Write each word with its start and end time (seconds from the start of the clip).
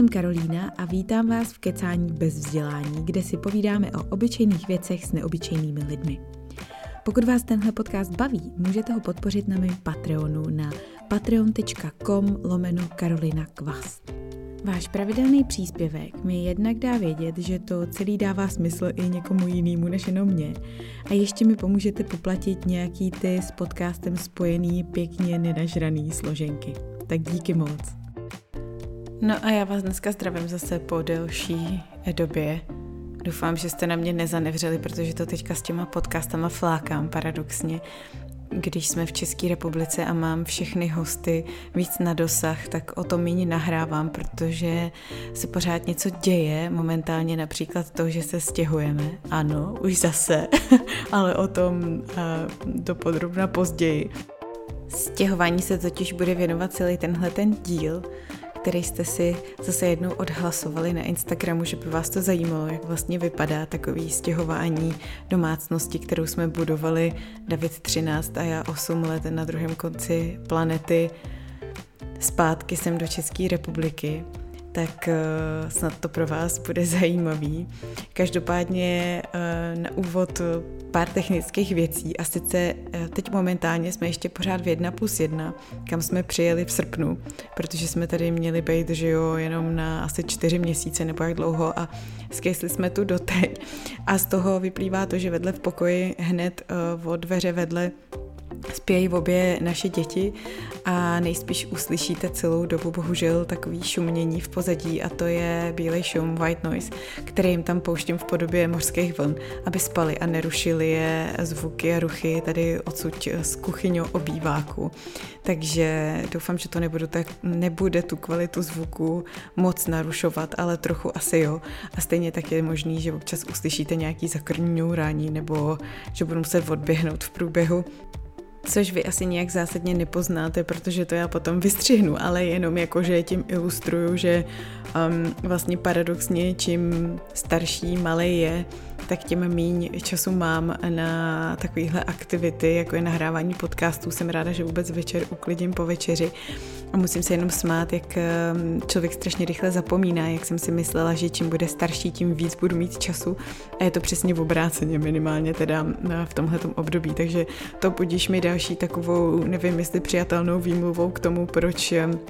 jsem 0.00 0.08
Karolína 0.08 0.72
a 0.78 0.84
vítám 0.84 1.28
vás 1.28 1.52
v 1.52 1.58
Kecání 1.58 2.12
bez 2.12 2.34
vzdělání, 2.34 3.04
kde 3.04 3.22
si 3.22 3.36
povídáme 3.36 3.90
o 3.90 4.04
obyčejných 4.04 4.68
věcech 4.68 5.04
s 5.04 5.12
neobyčejnými 5.12 5.84
lidmi. 5.84 6.20
Pokud 7.04 7.24
vás 7.24 7.42
tenhle 7.42 7.72
podcast 7.72 8.16
baví, 8.16 8.52
můžete 8.56 8.92
ho 8.92 9.00
podpořit 9.00 9.48
na 9.48 9.58
mém 9.58 9.76
Patreonu 9.82 10.42
na 10.50 10.70
patreon.com 11.08 12.36
lomeno 12.44 12.88
Karolina 12.96 13.46
Kvas. 13.46 14.02
Váš 14.64 14.88
pravidelný 14.88 15.44
příspěvek 15.44 16.24
mi 16.24 16.44
jednak 16.44 16.78
dá 16.78 16.98
vědět, 16.98 17.38
že 17.38 17.58
to 17.58 17.86
celý 17.86 18.18
dává 18.18 18.48
smysl 18.48 18.90
i 18.94 19.08
někomu 19.08 19.48
jinému 19.48 19.88
než 19.88 20.06
jenom 20.06 20.28
mě. 20.28 20.54
A 21.04 21.14
ještě 21.14 21.46
mi 21.46 21.56
pomůžete 21.56 22.04
poplatit 22.04 22.66
nějaký 22.66 23.10
ty 23.10 23.36
s 23.42 23.50
podcastem 23.50 24.16
spojený 24.16 24.84
pěkně 24.84 25.38
nenažraný 25.38 26.10
složenky. 26.10 26.72
Tak 27.06 27.20
díky 27.20 27.54
moc. 27.54 27.99
No 29.20 29.34
a 29.42 29.50
já 29.50 29.64
vás 29.64 29.82
dneska 29.82 30.12
zdravím 30.12 30.48
zase 30.48 30.78
po 30.78 31.02
delší 31.02 31.82
době. 32.12 32.60
Doufám, 33.24 33.56
že 33.56 33.70
jste 33.70 33.86
na 33.86 33.96
mě 33.96 34.12
nezanevřeli, 34.12 34.78
protože 34.78 35.14
to 35.14 35.26
teďka 35.26 35.54
s 35.54 35.62
těma 35.62 35.86
podcastama 35.86 36.48
flákám 36.48 37.08
paradoxně 37.08 37.80
když 38.50 38.88
jsme 38.88 39.06
v 39.06 39.12
České 39.12 39.48
republice 39.48 40.04
a 40.04 40.12
mám 40.12 40.44
všechny 40.44 40.88
hosty 40.88 41.44
víc 41.74 41.98
na 41.98 42.14
dosah, 42.14 42.68
tak 42.68 42.92
o 42.96 43.04
tom 43.04 43.20
méně 43.20 43.46
nahrávám, 43.46 44.08
protože 44.08 44.90
se 45.34 45.46
pořád 45.46 45.86
něco 45.86 46.10
děje, 46.10 46.70
momentálně 46.70 47.36
například 47.36 47.90
to, 47.90 48.08
že 48.08 48.22
se 48.22 48.40
stěhujeme. 48.40 49.10
Ano, 49.30 49.74
už 49.80 49.98
zase, 49.98 50.48
ale 51.12 51.36
o 51.36 51.48
tom 51.48 51.82
uh, 51.82 52.02
dopodrobna 52.64 53.46
později. 53.46 54.10
Stěhování 54.88 55.62
se 55.62 55.78
totiž 55.78 56.12
bude 56.12 56.34
věnovat 56.34 56.72
celý 56.72 56.98
tenhle 56.98 57.30
ten 57.30 57.56
díl, 57.62 58.02
který 58.60 58.82
jste 58.82 59.04
si 59.04 59.36
zase 59.62 59.86
jednou 59.86 60.10
odhlasovali 60.10 60.92
na 60.92 61.02
Instagramu, 61.02 61.64
že 61.64 61.76
by 61.76 61.90
vás 61.90 62.10
to 62.10 62.22
zajímalo, 62.22 62.66
jak 62.66 62.84
vlastně 62.84 63.18
vypadá 63.18 63.66
takový 63.66 64.10
stěhování 64.10 64.94
domácnosti, 65.28 65.98
kterou 65.98 66.26
jsme 66.26 66.48
budovali. 66.48 67.14
David 67.48 67.80
13 67.80 68.38
a 68.38 68.42
já 68.42 68.64
8 68.68 69.02
let 69.02 69.22
na 69.30 69.44
druhém 69.44 69.74
konci 69.74 70.40
planety. 70.48 71.10
Zpátky 72.20 72.76
sem 72.76 72.98
do 72.98 73.06
České 73.06 73.48
republiky 73.48 74.24
tak 74.72 75.08
uh, 75.08 75.68
snad 75.68 75.98
to 75.98 76.08
pro 76.08 76.26
vás 76.26 76.58
bude 76.58 76.86
zajímavý. 77.00 77.68
Každopádně 78.12 79.22
uh, 79.34 79.82
na 79.82 79.90
úvod 79.94 80.40
pár 80.90 81.08
technických 81.08 81.74
věcí 81.74 82.16
a 82.16 82.24
sice 82.24 82.74
uh, 82.74 83.08
teď 83.08 83.30
momentálně 83.30 83.92
jsme 83.92 84.06
ještě 84.06 84.28
pořád 84.28 84.60
v 84.60 84.68
1 84.68 84.90
plus 84.90 85.20
1, 85.20 85.54
kam 85.90 86.02
jsme 86.02 86.22
přijeli 86.22 86.64
v 86.64 86.72
srpnu, 86.72 87.18
protože 87.56 87.88
jsme 87.88 88.06
tady 88.06 88.30
měli 88.30 88.62
být, 88.62 88.90
že 88.90 89.08
jo, 89.08 89.34
jenom 89.36 89.76
na 89.76 90.04
asi 90.04 90.24
čtyři 90.24 90.58
měsíce 90.58 91.04
nebo 91.04 91.24
jak 91.24 91.34
dlouho 91.34 91.78
a 91.78 91.88
skysli 92.30 92.68
jsme 92.68 92.90
tu 92.90 93.04
doteď 93.04 93.60
a 94.06 94.18
z 94.18 94.24
toho 94.24 94.60
vyplývá 94.60 95.06
to, 95.06 95.18
že 95.18 95.30
vedle 95.30 95.52
v 95.52 95.60
pokoji 95.60 96.14
hned 96.18 96.62
od 97.04 97.20
dveře 97.20 97.52
vedle 97.52 97.90
spějí 98.74 99.08
v 99.08 99.14
obě 99.14 99.58
naše 99.60 99.88
děti 99.88 100.32
a 100.84 101.20
nejspíš 101.20 101.66
uslyšíte 101.66 102.30
celou 102.30 102.66
dobu 102.66 102.90
bohužel 102.90 103.44
takový 103.44 103.82
šumění 103.82 104.40
v 104.40 104.48
pozadí 104.48 105.02
a 105.02 105.08
to 105.08 105.24
je 105.24 105.72
bílej 105.76 106.02
šum, 106.02 106.34
white 106.34 106.64
noise, 106.64 106.90
který 107.24 107.50
jim 107.50 107.62
tam 107.62 107.80
pouštím 107.80 108.18
v 108.18 108.24
podobě 108.24 108.68
mořských 108.68 109.18
vln, 109.18 109.34
aby 109.66 109.78
spali 109.78 110.18
a 110.18 110.26
nerušili 110.26 110.90
je 110.90 111.36
zvuky 111.38 111.94
a 111.94 112.00
ruchy 112.00 112.42
tady 112.44 112.80
odsud 112.80 113.28
z 113.42 113.56
kuchyňou 113.56 114.04
obýváku. 114.12 114.90
Takže 115.42 116.20
doufám, 116.32 116.58
že 116.58 116.68
to 116.68 116.80
nebudu 116.80 117.06
tak, 117.06 117.26
nebude 117.42 118.02
tu 118.02 118.16
kvalitu 118.16 118.62
zvuku 118.62 119.24
moc 119.56 119.86
narušovat, 119.86 120.54
ale 120.58 120.76
trochu 120.76 121.16
asi 121.16 121.38
jo. 121.38 121.60
A 121.94 122.00
stejně 122.00 122.32
tak 122.32 122.52
je 122.52 122.62
možný, 122.62 123.00
že 123.00 123.12
občas 123.12 123.44
uslyšíte 123.50 123.96
nějaký 123.96 124.28
zakrňňou 124.28 124.94
rání 124.94 125.30
nebo 125.30 125.78
že 126.12 126.24
budu 126.24 126.38
muset 126.38 126.70
odběhnout 126.70 127.24
v 127.24 127.30
průběhu 127.30 127.84
což 128.64 128.92
vy 128.92 129.04
asi 129.04 129.26
nějak 129.26 129.50
zásadně 129.50 129.94
nepoznáte, 129.94 130.64
protože 130.64 131.04
to 131.04 131.14
já 131.14 131.28
potom 131.28 131.60
vystřihnu, 131.60 132.22
ale 132.22 132.44
jenom 132.44 132.78
jako, 132.78 133.02
že 133.02 133.22
tím 133.22 133.44
ilustruju, 133.48 134.16
že 134.16 134.44
um, 135.08 135.34
vlastně 135.42 135.76
paradoxně 135.76 136.54
čím 136.54 137.16
starší 137.34 137.96
malý 137.96 138.40
je, 138.40 138.64
tak 139.08 139.24
tím 139.24 139.38
méně 139.48 139.88
času 140.00 140.32
mám 140.32 140.76
na 140.88 141.56
takovéhle 141.56 142.04
aktivity, 142.04 142.74
jako 142.74 142.96
je 142.96 143.02
nahrávání 143.02 143.54
podcastů. 143.54 144.10
Jsem 144.10 144.28
ráda, 144.28 144.52
že 144.52 144.64
vůbec 144.64 144.90
večer 144.90 145.22
uklidím 145.30 145.72
po 145.72 145.86
večeři 145.86 146.32
a 146.92 146.96
musím 146.96 147.22
se 147.22 147.34
jenom 147.34 147.50
smát, 147.50 147.92
jak 147.92 148.18
um, 148.52 148.82
člověk 148.86 149.12
strašně 149.12 149.46
rychle 149.46 149.70
zapomíná, 149.70 150.28
jak 150.28 150.46
jsem 150.46 150.58
si 150.58 150.72
myslela, 150.72 151.14
že 151.14 151.30
čím 151.30 151.48
bude 151.48 151.68
starší, 151.68 152.10
tím 152.10 152.34
víc 152.34 152.54
budu 152.54 152.76
mít 152.76 152.98
času 152.98 153.36
a 153.80 153.84
je 153.84 153.90
to 153.90 154.00
přesně 154.00 154.34
v 154.34 154.40
obráceně 154.40 154.98
minimálně 154.98 155.54
teda 155.54 155.86
v 156.24 156.34
tomhletom 156.34 156.72
období, 156.76 157.14
takže 157.14 157.46
to 157.78 157.90
budíš 157.90 158.28
mi 158.28 158.40
další 158.40 158.76
takovou, 158.76 159.44
nevím 159.44 159.78
jestli 159.78 160.00
přijatelnou 160.00 160.60
výmluvou 160.60 161.10
k 161.10 161.20
tomu, 161.20 161.46
proč 161.46 161.92
um, 161.92 162.20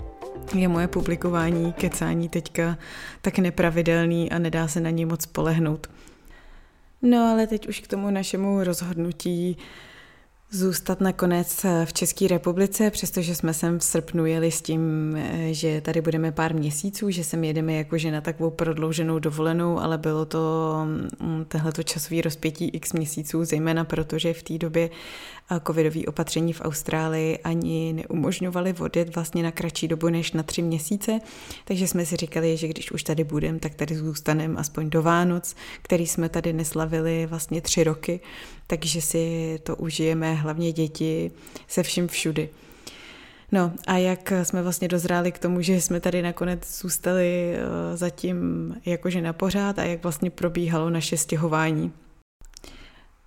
je 0.54 0.68
moje 0.68 0.88
publikování, 0.88 1.72
kecání 1.72 2.28
teďka 2.28 2.78
tak 3.22 3.38
nepravidelný 3.38 4.30
a 4.30 4.38
nedá 4.38 4.68
se 4.68 4.80
na 4.80 4.90
něj 4.90 5.04
moc 5.04 5.26
polehnout. 5.26 5.86
No 7.02 7.18
ale 7.18 7.46
teď 7.46 7.68
už 7.68 7.80
k 7.80 7.86
tomu 7.86 8.10
našemu 8.10 8.64
rozhodnutí 8.64 9.56
zůstat 10.50 11.00
nakonec 11.00 11.66
v 11.84 11.92
České 11.92 12.28
republice, 12.28 12.90
přestože 12.90 13.34
jsme 13.34 13.54
sem 13.54 13.78
v 13.78 13.84
srpnu 13.84 14.26
jeli 14.26 14.50
s 14.50 14.62
tím, 14.62 15.16
že 15.50 15.80
tady 15.80 16.00
budeme 16.00 16.32
pár 16.32 16.54
měsíců, 16.54 17.10
že 17.10 17.24
sem 17.24 17.44
jedeme 17.44 17.72
jakože 17.72 18.10
na 18.10 18.20
takovou 18.20 18.50
prodlouženou 18.50 19.18
dovolenou, 19.18 19.78
ale 19.78 19.98
bylo 19.98 20.24
to 20.24 20.74
mm, 21.20 21.44
tohleto 21.48 21.82
časové 21.82 22.20
rozpětí 22.22 22.68
x 22.68 22.92
měsíců, 22.92 23.44
zejména 23.44 23.84
protože 23.84 24.34
v 24.34 24.42
té 24.42 24.58
době 24.58 24.90
covidové 25.58 26.00
opatření 26.06 26.52
v 26.52 26.60
Austrálii 26.60 27.38
ani 27.38 27.92
neumožňovaly 27.92 28.74
odjet 28.80 29.14
vlastně 29.14 29.42
na 29.42 29.50
kratší 29.50 29.88
dobu 29.88 30.08
než 30.08 30.32
na 30.32 30.42
tři 30.42 30.62
měsíce, 30.62 31.20
takže 31.64 31.88
jsme 31.88 32.06
si 32.06 32.16
říkali, 32.16 32.56
že 32.56 32.68
když 32.68 32.92
už 32.92 33.02
tady 33.02 33.24
budeme, 33.24 33.58
tak 33.58 33.74
tady 33.74 33.96
zůstaneme 33.96 34.60
aspoň 34.60 34.90
do 34.90 35.02
Vánoc, 35.02 35.56
který 35.82 36.06
jsme 36.06 36.28
tady 36.28 36.52
neslavili 36.52 37.26
vlastně 37.26 37.60
tři 37.60 37.84
roky, 37.84 38.20
takže 38.66 39.00
si 39.00 39.58
to 39.62 39.76
užijeme, 39.76 40.34
hlavně 40.34 40.72
děti, 40.72 41.30
se 41.68 41.82
vším 41.82 42.08
všudy. 42.08 42.48
No 43.52 43.72
a 43.86 43.96
jak 43.96 44.32
jsme 44.42 44.62
vlastně 44.62 44.88
dozráli 44.88 45.32
k 45.32 45.38
tomu, 45.38 45.62
že 45.62 45.80
jsme 45.80 46.00
tady 46.00 46.22
nakonec 46.22 46.80
zůstali 46.80 47.54
eh, 47.54 47.96
zatím 47.96 48.36
jakože 48.86 49.20
na 49.20 49.32
pořád 49.32 49.78
a 49.78 49.84
jak 49.84 50.02
vlastně 50.02 50.30
probíhalo 50.30 50.90
naše 50.90 51.16
stěhování. 51.16 51.92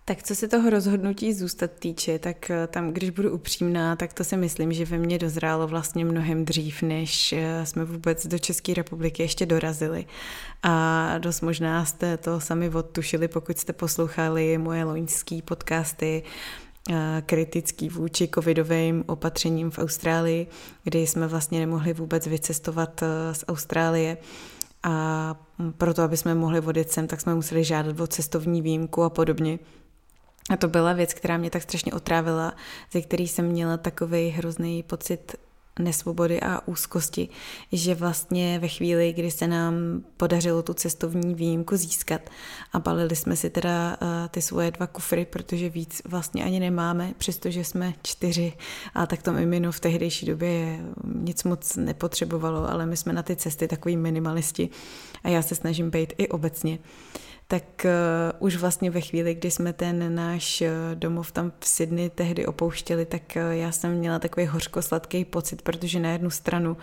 Tak 0.05 0.23
co 0.23 0.35
se 0.35 0.47
toho 0.47 0.69
rozhodnutí 0.69 1.33
zůstat 1.33 1.71
týče, 1.79 2.19
tak 2.19 2.49
eh, 2.49 2.67
tam, 2.67 2.91
když 2.91 3.09
budu 3.09 3.31
upřímná, 3.31 3.95
tak 3.95 4.13
to 4.13 4.23
si 4.23 4.37
myslím, 4.37 4.73
že 4.73 4.85
ve 4.85 4.97
mně 4.97 5.19
dozrálo 5.19 5.67
vlastně 5.67 6.05
mnohem 6.05 6.45
dřív, 6.45 6.81
než 6.81 7.33
eh, 7.33 7.65
jsme 7.65 7.85
vůbec 7.85 8.27
do 8.27 8.39
České 8.39 8.73
republiky 8.73 9.23
ještě 9.23 9.45
dorazili. 9.45 10.05
A 10.63 11.17
dost 11.17 11.41
možná 11.41 11.85
jste 11.85 12.17
to 12.17 12.39
sami 12.39 12.69
odtušili, 12.69 13.27
pokud 13.27 13.57
jste 13.57 13.73
poslouchali 13.73 14.57
moje 14.57 14.83
loňské 14.83 15.39
podcasty, 15.45 16.23
eh, 16.89 17.23
kritický 17.25 17.89
vůči 17.89 18.29
covidovým 18.35 19.03
opatřením 19.07 19.71
v 19.71 19.79
Austrálii, 19.79 20.47
kdy 20.83 21.07
jsme 21.07 21.27
vlastně 21.27 21.59
nemohli 21.59 21.93
vůbec 21.93 22.27
vycestovat 22.27 23.03
z 23.31 23.45
Austrálie 23.47 24.17
a 24.83 25.35
proto, 25.77 26.01
aby 26.01 26.17
jsme 26.17 26.35
mohli 26.35 26.59
vodit 26.61 26.91
sem, 26.91 27.07
tak 27.07 27.21
jsme 27.21 27.35
museli 27.35 27.63
žádat 27.63 27.99
o 27.99 28.07
cestovní 28.07 28.61
výjimku 28.61 29.03
a 29.03 29.09
podobně. 29.09 29.59
A 30.49 30.57
to 30.57 30.67
byla 30.67 30.93
věc, 30.93 31.13
která 31.13 31.37
mě 31.37 31.49
tak 31.49 31.63
strašně 31.63 31.93
otrávila, 31.93 32.53
ze 32.91 33.01
který 33.01 33.27
jsem 33.27 33.45
měla 33.45 33.77
takový 33.77 34.29
hrozný 34.29 34.83
pocit 34.83 35.35
nesvobody 35.79 36.41
a 36.41 36.67
úzkosti, 36.67 37.29
že 37.71 37.95
vlastně 37.95 38.59
ve 38.59 38.67
chvíli, 38.67 39.13
kdy 39.13 39.31
se 39.31 39.47
nám 39.47 39.73
podařilo 40.17 40.63
tu 40.63 40.73
cestovní 40.73 41.35
výjimku 41.35 41.77
získat 41.77 42.21
a 42.73 42.79
balili 42.79 43.15
jsme 43.15 43.35
si 43.35 43.49
teda 43.49 43.97
uh, 44.01 44.07
ty 44.31 44.41
svoje 44.41 44.71
dva 44.71 44.87
kufry, 44.87 45.25
protože 45.25 45.69
víc 45.69 46.01
vlastně 46.05 46.43
ani 46.43 46.59
nemáme, 46.59 47.13
přestože 47.17 47.63
jsme 47.63 47.93
čtyři 48.03 48.53
a 48.93 49.05
tak 49.05 49.23
to 49.23 49.33
mimino 49.33 49.71
v 49.71 49.79
tehdejší 49.79 50.25
době 50.25 50.79
nic 51.03 51.43
moc 51.43 51.75
nepotřebovalo, 51.75 52.69
ale 52.71 52.85
my 52.85 52.97
jsme 52.97 53.13
na 53.13 53.23
ty 53.23 53.35
cesty 53.35 53.67
takový 53.67 53.97
minimalisti 53.97 54.69
a 55.23 55.29
já 55.29 55.41
se 55.41 55.55
snažím 55.55 55.89
být 55.89 56.13
i 56.17 56.27
obecně. 56.27 56.79
Uh, 56.79 57.32
tak 57.53 57.85
uh, 57.85 57.91
už 58.47 58.55
vlastně 58.55 58.91
ve 58.91 59.01
chvíli, 59.01 59.35
kdy 59.35 59.51
jsme 59.51 59.73
ten 59.73 60.15
náš 60.15 60.61
uh, 60.61 60.67
domov 60.95 61.31
tam 61.31 61.51
v 61.59 61.67
Sydney 61.67 62.09
tehdy 62.09 62.45
opouštěli, 62.45 63.05
tak 63.05 63.21
uh, 63.35 63.51
já 63.51 63.71
jsem 63.71 63.93
měla 63.93 64.19
takový 64.19 64.45
hořkosladký 64.45 65.25
pocit, 65.25 65.61
protože 65.61 65.99
na 65.99 66.11
jednu 66.11 66.29
stranu 66.29 66.77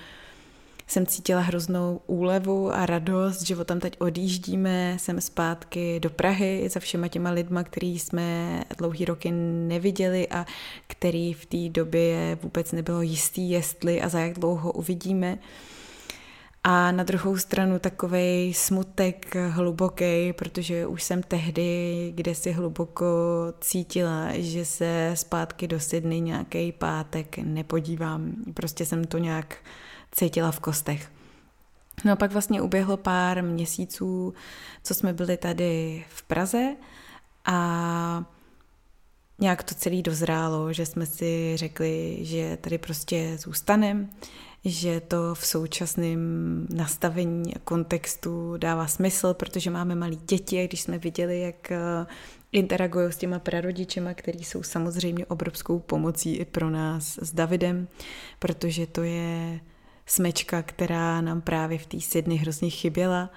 jsem 0.87 1.07
cítila 1.07 1.41
hroznou 1.41 2.01
úlevu 2.07 2.73
a 2.73 2.87
radost, 2.87 3.43
že 3.43 3.65
tam 3.65 3.81
teď 3.81 3.97
odjíždíme, 3.99 4.97
jsem 4.99 5.21
zpátky 5.21 6.01
do 6.01 6.11
Prahy 6.11 6.69
za 6.69 6.81
všema 6.81 7.09
těma 7.09 7.31
lidma, 7.31 7.63
který 7.63 7.99
jsme 7.99 8.61
dlouhý 8.79 9.05
roky 9.05 9.31
neviděli 9.69 10.29
a 10.29 10.47
který 10.87 11.33
v 11.33 11.47
té 11.47 11.69
době 11.69 12.39
vůbec 12.43 12.73
nebylo 12.73 13.03
jistý, 13.03 13.51
jestli 13.51 14.03
a 14.03 14.09
za 14.09 14.21
jak 14.21 14.39
dlouho 14.39 14.73
uvidíme. 14.73 15.39
A 16.65 16.93
na 16.93 17.05
druhou 17.05 17.37
stranu 17.37 17.79
takový 17.79 18.55
smutek 18.55 19.37
hluboký, 19.37 20.33
protože 20.33 20.87
už 20.87 21.03
jsem 21.03 21.23
tehdy, 21.23 22.12
kde 22.15 22.35
si 22.35 22.53
hluboko 22.53 23.07
cítila, 23.61 24.29
že 24.33 24.65
se 24.65 25.12
zpátky 25.15 25.69
do 25.69 25.81
Sydney 25.81 26.21
nějaký 26.21 26.73
pátek 26.73 27.39
nepodívám. 27.39 28.35
Prostě 28.55 28.87
jsem 28.87 29.05
to 29.05 29.19
nějak 29.19 29.57
cítila 30.12 30.51
v 30.51 30.61
kostech. 30.61 31.11
No 32.05 32.12
a 32.12 32.17
pak 32.17 32.33
vlastně 32.33 32.62
uběhlo 32.62 32.97
pár 32.97 33.43
měsíců, 33.43 34.35
co 34.83 34.95
jsme 34.95 35.12
byli 35.12 35.37
tady 35.37 36.05
v 36.09 36.23
Praze 36.23 36.77
a 37.45 38.25
nějak 39.39 39.62
to 39.62 39.75
celé 39.75 40.03
dozrálo, 40.03 40.73
že 40.73 40.87
jsme 40.87 41.07
si 41.07 41.53
řekli, 41.57 42.19
že 42.21 42.57
tady 42.57 42.79
prostě 42.79 43.39
zůstaneme, 43.39 44.09
že 44.65 45.01
to 45.01 45.35
v 45.35 45.47
současném 45.47 46.21
nastavení 46.71 47.53
kontextu 47.65 48.57
dává 48.57 48.87
smysl, 48.87 49.35
protože 49.35 49.71
máme 49.71 49.95
malé 49.95 50.17
děti 50.17 50.61
a 50.61 50.67
když 50.67 50.81
jsme 50.81 50.99
viděli, 50.99 51.41
jak 51.41 51.71
eh, 51.73 52.07
interagují 52.53 53.12
s 53.12 53.17
těma 53.17 53.39
prarodičema, 53.39 54.15
který 54.15 54.45
jsou 54.45 54.62
samozřejmě 54.62 55.27
obrovskou 55.27 55.79
pomocí 55.79 56.37
i 56.37 56.45
pro 56.45 56.71
nás 56.71 57.19
s 57.23 57.33
Davidem, 57.35 57.89
protože 58.39 58.87
to 58.87 59.03
je 59.03 59.61
smečka, 60.07 60.62
která 60.62 61.21
nám 61.21 61.41
právě 61.41 61.79
v 61.79 61.87
té 61.87 62.01
Sydney 62.01 62.39
hrozně 62.39 62.71
chyběla 62.71 63.31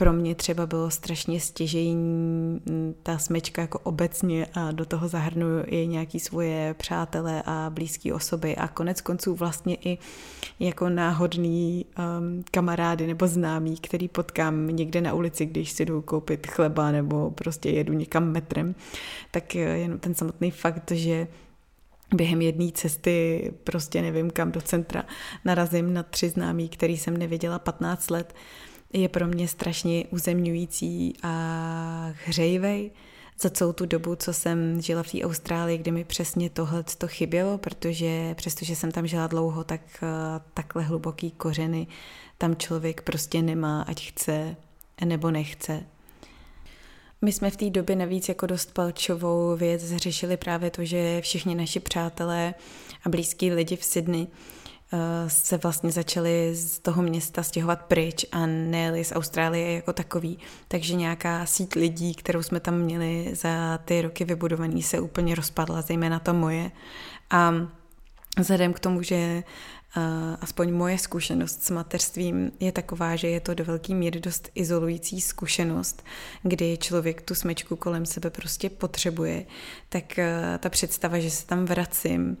pro 0.00 0.12
mě 0.12 0.34
třeba 0.34 0.66
bylo 0.66 0.90
strašně 0.90 1.40
stěžejní 1.40 1.94
mm, 1.94 2.94
ta 3.02 3.18
smečka 3.18 3.62
jako 3.62 3.78
obecně 3.78 4.46
a 4.54 4.72
do 4.72 4.84
toho 4.84 5.08
zahrnuju 5.08 5.64
i 5.66 5.86
nějaký 5.86 6.20
svoje 6.20 6.74
přátelé 6.74 7.42
a 7.46 7.70
blízké 7.70 8.14
osoby. 8.14 8.56
A 8.56 8.68
konec 8.68 9.00
konců 9.00 9.34
vlastně 9.34 9.76
i 9.84 9.98
jako 10.60 10.88
náhodný 10.88 11.86
um, 11.98 12.44
kamarády 12.50 13.06
nebo 13.06 13.26
známí, 13.26 13.76
který 13.76 14.08
potkám 14.08 14.66
někde 14.66 15.00
na 15.00 15.14
ulici, 15.14 15.46
když 15.46 15.70
si 15.70 15.84
jdu 15.84 16.02
koupit 16.02 16.46
chleba 16.46 16.90
nebo 16.90 17.30
prostě 17.30 17.70
jedu 17.70 17.92
někam 17.92 18.32
metrem, 18.32 18.74
tak 19.30 19.54
jenom 19.54 19.98
ten 19.98 20.14
samotný 20.14 20.50
fakt, 20.50 20.90
že 20.90 21.26
během 22.14 22.42
jedné 22.42 22.72
cesty, 22.72 23.52
prostě 23.64 24.02
nevím 24.02 24.30
kam 24.30 24.52
do 24.52 24.60
centra, 24.60 25.04
narazím 25.44 25.94
na 25.94 26.02
tři 26.02 26.28
známí, 26.28 26.68
který 26.68 26.96
jsem 26.96 27.16
neviděla 27.16 27.58
15 27.58 28.10
let, 28.10 28.34
je 28.92 29.08
pro 29.08 29.26
mě 29.26 29.48
strašně 29.48 30.04
uzemňující 30.10 31.14
a 31.22 32.12
hřejivej 32.26 32.90
za 33.40 33.50
celou 33.50 33.72
tu 33.72 33.86
dobu, 33.86 34.16
co 34.16 34.32
jsem 34.32 34.80
žila 34.80 35.02
v 35.02 35.10
té 35.10 35.22
Austrálii, 35.22 35.78
kde 35.78 35.92
mi 35.92 36.04
přesně 36.04 36.50
tohle 36.50 36.84
to 36.98 37.08
chybělo, 37.08 37.58
protože 37.58 38.34
přestože 38.34 38.76
jsem 38.76 38.92
tam 38.92 39.06
žila 39.06 39.26
dlouho, 39.26 39.64
tak 39.64 39.80
eh, 40.02 40.06
takhle 40.54 40.82
hluboký 40.82 41.30
kořeny 41.30 41.86
tam 42.38 42.56
člověk 42.56 43.02
prostě 43.02 43.42
nemá, 43.42 43.82
ať 43.82 44.08
chce 44.08 44.56
nebo 45.04 45.30
nechce. 45.30 45.82
My 47.22 47.32
jsme 47.32 47.50
v 47.50 47.56
té 47.56 47.70
době 47.70 47.96
navíc 47.96 48.28
jako 48.28 48.46
dost 48.46 48.72
palčovou 48.72 49.56
věc 49.56 49.96
řešili 49.96 50.36
právě 50.36 50.70
to, 50.70 50.84
že 50.84 51.20
všichni 51.20 51.54
naši 51.54 51.80
přátelé 51.80 52.54
a 53.04 53.08
blízký 53.08 53.50
lidi 53.50 53.76
v 53.76 53.84
Sydney 53.84 54.26
se 55.28 55.56
vlastně 55.56 55.92
začali 55.92 56.54
z 56.54 56.78
toho 56.78 57.02
města 57.02 57.42
stěhovat 57.42 57.82
pryč 57.82 58.26
a 58.32 58.46
nejeli 58.46 59.04
z 59.04 59.12
Austrálie 59.12 59.72
jako 59.72 59.92
takový. 59.92 60.38
Takže 60.68 60.94
nějaká 60.94 61.46
síť 61.46 61.76
lidí, 61.76 62.14
kterou 62.14 62.42
jsme 62.42 62.60
tam 62.60 62.78
měli 62.78 63.30
za 63.34 63.78
ty 63.84 64.02
roky 64.02 64.24
vybudovaný, 64.24 64.82
se 64.82 65.00
úplně 65.00 65.34
rozpadla, 65.34 65.82
zejména 65.82 66.18
to 66.18 66.34
moje. 66.34 66.70
A 67.30 67.54
vzhledem 68.38 68.72
k 68.72 68.80
tomu, 68.80 69.02
že 69.02 69.42
uh, 69.96 70.02
aspoň 70.40 70.72
moje 70.72 70.98
zkušenost 70.98 71.62
s 71.62 71.70
mateřstvím 71.70 72.52
je 72.60 72.72
taková, 72.72 73.16
že 73.16 73.28
je 73.28 73.40
to 73.40 73.54
do 73.54 73.64
velké 73.64 73.94
míry 73.94 74.20
dost 74.20 74.50
izolující 74.54 75.20
zkušenost, 75.20 76.04
kdy 76.42 76.78
člověk 76.78 77.22
tu 77.22 77.34
smečku 77.34 77.76
kolem 77.76 78.06
sebe 78.06 78.30
prostě 78.30 78.70
potřebuje, 78.70 79.46
tak 79.88 80.04
uh, 80.18 80.58
ta 80.58 80.68
představa, 80.68 81.18
že 81.18 81.30
se 81.30 81.46
tam 81.46 81.64
vracím, 81.64 82.36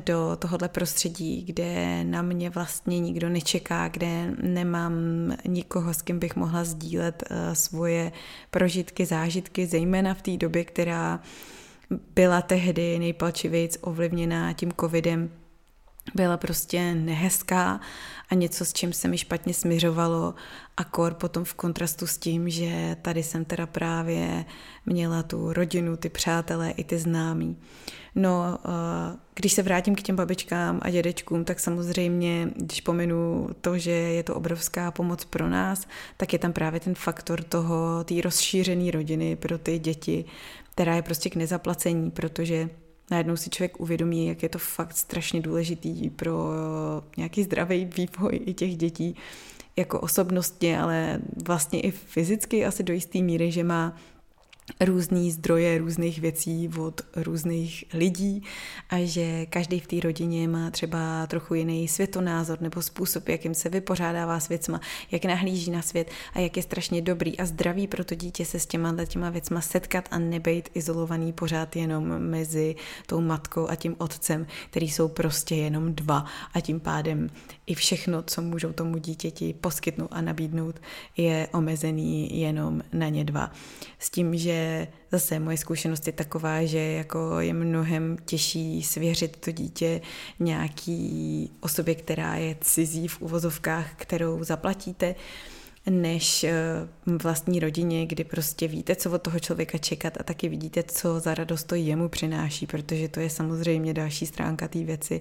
do 0.00 0.36
tohohle 0.38 0.68
prostředí, 0.68 1.42
kde 1.42 2.04
na 2.04 2.22
mě 2.22 2.50
vlastně 2.50 3.00
nikdo 3.00 3.28
nečeká, 3.28 3.88
kde 3.88 4.30
nemám 4.42 4.92
nikoho, 5.46 5.94
s 5.94 6.02
kým 6.02 6.18
bych 6.18 6.36
mohla 6.36 6.64
sdílet 6.64 7.24
uh, 7.30 7.36
svoje 7.52 8.12
prožitky, 8.50 9.06
zážitky, 9.06 9.66
zejména 9.66 10.14
v 10.14 10.22
té 10.22 10.36
době, 10.36 10.64
která 10.64 11.20
byla 12.14 12.42
tehdy 12.42 12.98
nejpalčivějc 12.98 13.78
ovlivněná 13.80 14.52
tím 14.52 14.72
covidem, 14.80 15.30
byla 16.14 16.36
prostě 16.36 16.94
nehezká 16.94 17.80
a 18.30 18.34
něco, 18.34 18.64
s 18.64 18.72
čím 18.72 18.92
se 18.92 19.08
mi 19.08 19.18
špatně 19.18 19.54
směřovalo 19.54 20.34
a 20.76 20.84
kor 20.84 21.14
potom 21.14 21.44
v 21.44 21.54
kontrastu 21.54 22.06
s 22.06 22.18
tím, 22.18 22.50
že 22.50 22.96
tady 23.02 23.22
jsem 23.22 23.44
teda 23.44 23.66
právě 23.66 24.44
měla 24.86 25.22
tu 25.22 25.52
rodinu, 25.52 25.96
ty 25.96 26.08
přátelé 26.08 26.70
i 26.70 26.84
ty 26.84 26.98
známí. 26.98 27.56
No, 28.14 28.58
eh, 28.64 29.16
když 29.34 29.52
se 29.52 29.62
vrátím 29.62 29.94
k 29.94 30.02
těm 30.02 30.16
babičkám 30.16 30.80
a 30.82 30.90
dědečkům, 30.90 31.44
tak 31.44 31.60
samozřejmě, 31.60 32.50
když 32.56 32.80
pominu 32.80 33.48
to, 33.60 33.78
že 33.78 33.90
je 33.90 34.22
to 34.22 34.34
obrovská 34.34 34.90
pomoc 34.90 35.24
pro 35.24 35.48
nás, 35.48 35.86
tak 36.16 36.32
je 36.32 36.38
tam 36.38 36.52
právě 36.52 36.80
ten 36.80 36.94
faktor 36.94 37.42
toho, 37.42 38.04
té 38.04 38.14
rozšířené 38.20 38.90
rodiny 38.90 39.36
pro 39.36 39.58
ty 39.58 39.78
děti, 39.78 40.24
která 40.72 40.94
je 40.94 41.02
prostě 41.02 41.30
k 41.30 41.36
nezaplacení, 41.36 42.10
protože 42.10 42.68
najednou 43.10 43.36
si 43.36 43.50
člověk 43.50 43.80
uvědomí, 43.80 44.26
jak 44.26 44.42
je 44.42 44.48
to 44.48 44.58
fakt 44.58 44.96
strašně 44.96 45.40
důležitý 45.40 46.10
pro 46.10 46.50
nějaký 47.16 47.42
zdravý 47.42 47.84
vývoj 47.84 48.40
i 48.44 48.54
těch 48.54 48.76
dětí, 48.76 49.16
jako 49.76 50.00
osobnostně, 50.00 50.80
ale 50.80 51.20
vlastně 51.46 51.80
i 51.80 51.90
fyzicky 51.90 52.66
asi 52.66 52.82
do 52.82 52.92
jisté 52.92 53.18
míry, 53.18 53.52
že 53.52 53.64
má 53.64 53.96
různý 54.80 55.30
zdroje 55.30 55.78
různých 55.78 56.20
věcí 56.20 56.70
od 56.78 57.00
různých 57.16 57.84
lidí 57.94 58.42
a 58.90 59.06
že 59.06 59.46
každý 59.46 59.80
v 59.80 59.86
té 59.86 60.00
rodině 60.00 60.48
má 60.48 60.70
třeba 60.70 61.26
trochu 61.26 61.54
jiný 61.54 61.88
světonázor 61.88 62.60
nebo 62.60 62.82
způsob, 62.82 63.28
jakým 63.28 63.54
se 63.54 63.68
vypořádává 63.68 64.40
s 64.40 64.48
věcma, 64.48 64.80
jak 65.10 65.24
nahlíží 65.24 65.70
na 65.70 65.82
svět 65.82 66.10
a 66.34 66.40
jak 66.40 66.56
je 66.56 66.62
strašně 66.62 67.02
dobrý 67.02 67.38
a 67.38 67.46
zdravý 67.46 67.86
pro 67.86 68.04
to 68.04 68.14
dítě 68.14 68.44
se 68.44 68.58
s 68.58 68.66
těma 68.66 68.94
těma 69.04 69.30
věcma 69.30 69.60
setkat 69.60 70.08
a 70.10 70.18
nebejt 70.18 70.70
izolovaný 70.74 71.32
pořád 71.32 71.76
jenom 71.76 72.18
mezi 72.18 72.74
tou 73.06 73.20
matkou 73.20 73.68
a 73.68 73.74
tím 73.74 73.94
otcem, 73.98 74.46
který 74.70 74.90
jsou 74.90 75.08
prostě 75.08 75.54
jenom 75.54 75.94
dva 75.94 76.24
a 76.54 76.60
tím 76.60 76.80
pádem 76.80 77.30
i 77.66 77.74
všechno, 77.74 78.22
co 78.22 78.42
můžou 78.42 78.72
tomu 78.72 78.98
dítěti 78.98 79.54
poskytnout 79.60 80.08
a 80.10 80.20
nabídnout, 80.20 80.80
je 81.16 81.48
omezený 81.52 82.40
jenom 82.40 82.82
na 82.92 83.08
ně 83.08 83.24
dva. 83.24 83.52
S 83.98 84.10
tím, 84.10 84.36
že 84.36 84.88
zase 85.12 85.38
moje 85.38 85.56
zkušenost 85.56 86.06
je 86.06 86.12
taková, 86.12 86.64
že 86.64 86.78
jako 86.78 87.40
je 87.40 87.54
mnohem 87.54 88.16
těžší 88.24 88.82
svěřit 88.82 89.36
to 89.36 89.50
dítě 89.50 90.00
nějaký 90.40 91.50
osobě, 91.60 91.94
která 91.94 92.34
je 92.34 92.56
cizí 92.60 93.08
v 93.08 93.20
uvozovkách, 93.20 93.94
kterou 93.96 94.44
zaplatíte, 94.44 95.14
než 95.90 96.44
eh, 96.44 96.54
vlastní 97.06 97.60
rodině, 97.60 98.06
kdy 98.06 98.24
prostě 98.24 98.68
víte, 98.68 98.96
co 98.96 99.10
od 99.10 99.22
toho 99.22 99.40
člověka 99.40 99.78
čekat 99.78 100.20
a 100.20 100.22
taky 100.22 100.48
vidíte, 100.48 100.82
co 100.82 101.20
za 101.20 101.34
radost 101.34 101.64
to 101.64 101.74
jemu 101.74 102.08
přináší, 102.08 102.66
protože 102.66 103.08
to 103.08 103.20
je 103.20 103.30
samozřejmě 103.30 103.94
další 103.94 104.26
stránka 104.26 104.68
té 104.68 104.84
věci, 104.84 105.20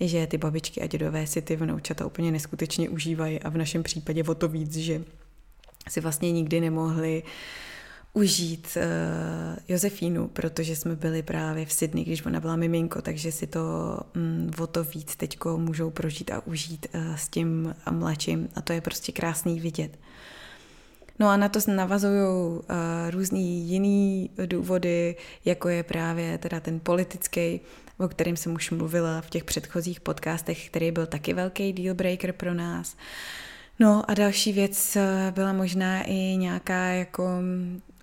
že 0.00 0.26
ty 0.26 0.38
babičky 0.38 0.80
a 0.82 0.86
dědové 0.86 1.26
si 1.26 1.42
ty 1.42 1.56
vnoučata 1.56 2.06
úplně 2.06 2.32
neskutečně 2.32 2.88
užívají 2.88 3.40
a 3.40 3.50
v 3.50 3.56
našem 3.56 3.82
případě 3.82 4.24
o 4.24 4.34
to 4.34 4.48
víc, 4.48 4.76
že 4.76 5.02
si 5.88 6.00
vlastně 6.00 6.32
nikdy 6.32 6.60
nemohli 6.60 7.22
uh, 7.22 7.28
užít 8.14 8.76
uh, 8.76 8.82
Josefínu, 9.68 10.28
protože 10.28 10.76
jsme 10.76 10.96
byli 10.96 11.22
právě 11.22 11.66
v 11.66 11.72
Sydney, 11.72 12.04
když 12.04 12.26
ona 12.26 12.40
byla 12.40 12.56
miminko, 12.56 13.02
takže 13.02 13.32
si 13.32 13.46
to 13.46 13.60
um, 14.16 14.50
o 14.58 14.66
to 14.66 14.84
víc 14.84 15.16
teďko 15.16 15.58
můžou 15.58 15.90
prožít 15.90 16.30
a 16.30 16.46
užít 16.46 16.86
uh, 16.94 17.16
s 17.16 17.28
tím 17.28 17.74
mladším 17.90 18.48
a 18.54 18.60
to 18.60 18.72
je 18.72 18.80
prostě 18.80 19.12
krásný 19.12 19.60
vidět. 19.60 19.98
No 21.18 21.28
a 21.28 21.36
na 21.36 21.48
to 21.48 21.58
navazují 21.66 22.20
uh, 22.20 22.62
různý 23.10 23.68
jiný 23.68 24.30
důvody, 24.46 25.16
jako 25.44 25.68
je 25.68 25.82
právě 25.82 26.38
teda 26.38 26.60
ten 26.60 26.80
politický, 26.80 27.60
o 27.98 28.08
kterém 28.08 28.36
jsem 28.36 28.54
už 28.54 28.70
mluvila 28.70 29.20
v 29.20 29.30
těch 29.30 29.44
předchozích 29.44 30.00
podcastech, 30.00 30.66
který 30.66 30.90
byl 30.90 31.06
taky 31.06 31.34
velký 31.34 31.72
deal 31.72 31.94
breaker 31.94 32.32
pro 32.32 32.54
nás. 32.54 32.96
No 33.78 34.10
a 34.10 34.14
další 34.14 34.52
věc 34.52 34.96
byla 35.30 35.52
možná 35.52 36.02
i 36.02 36.14
nějaká 36.14 36.84
jako 36.86 37.28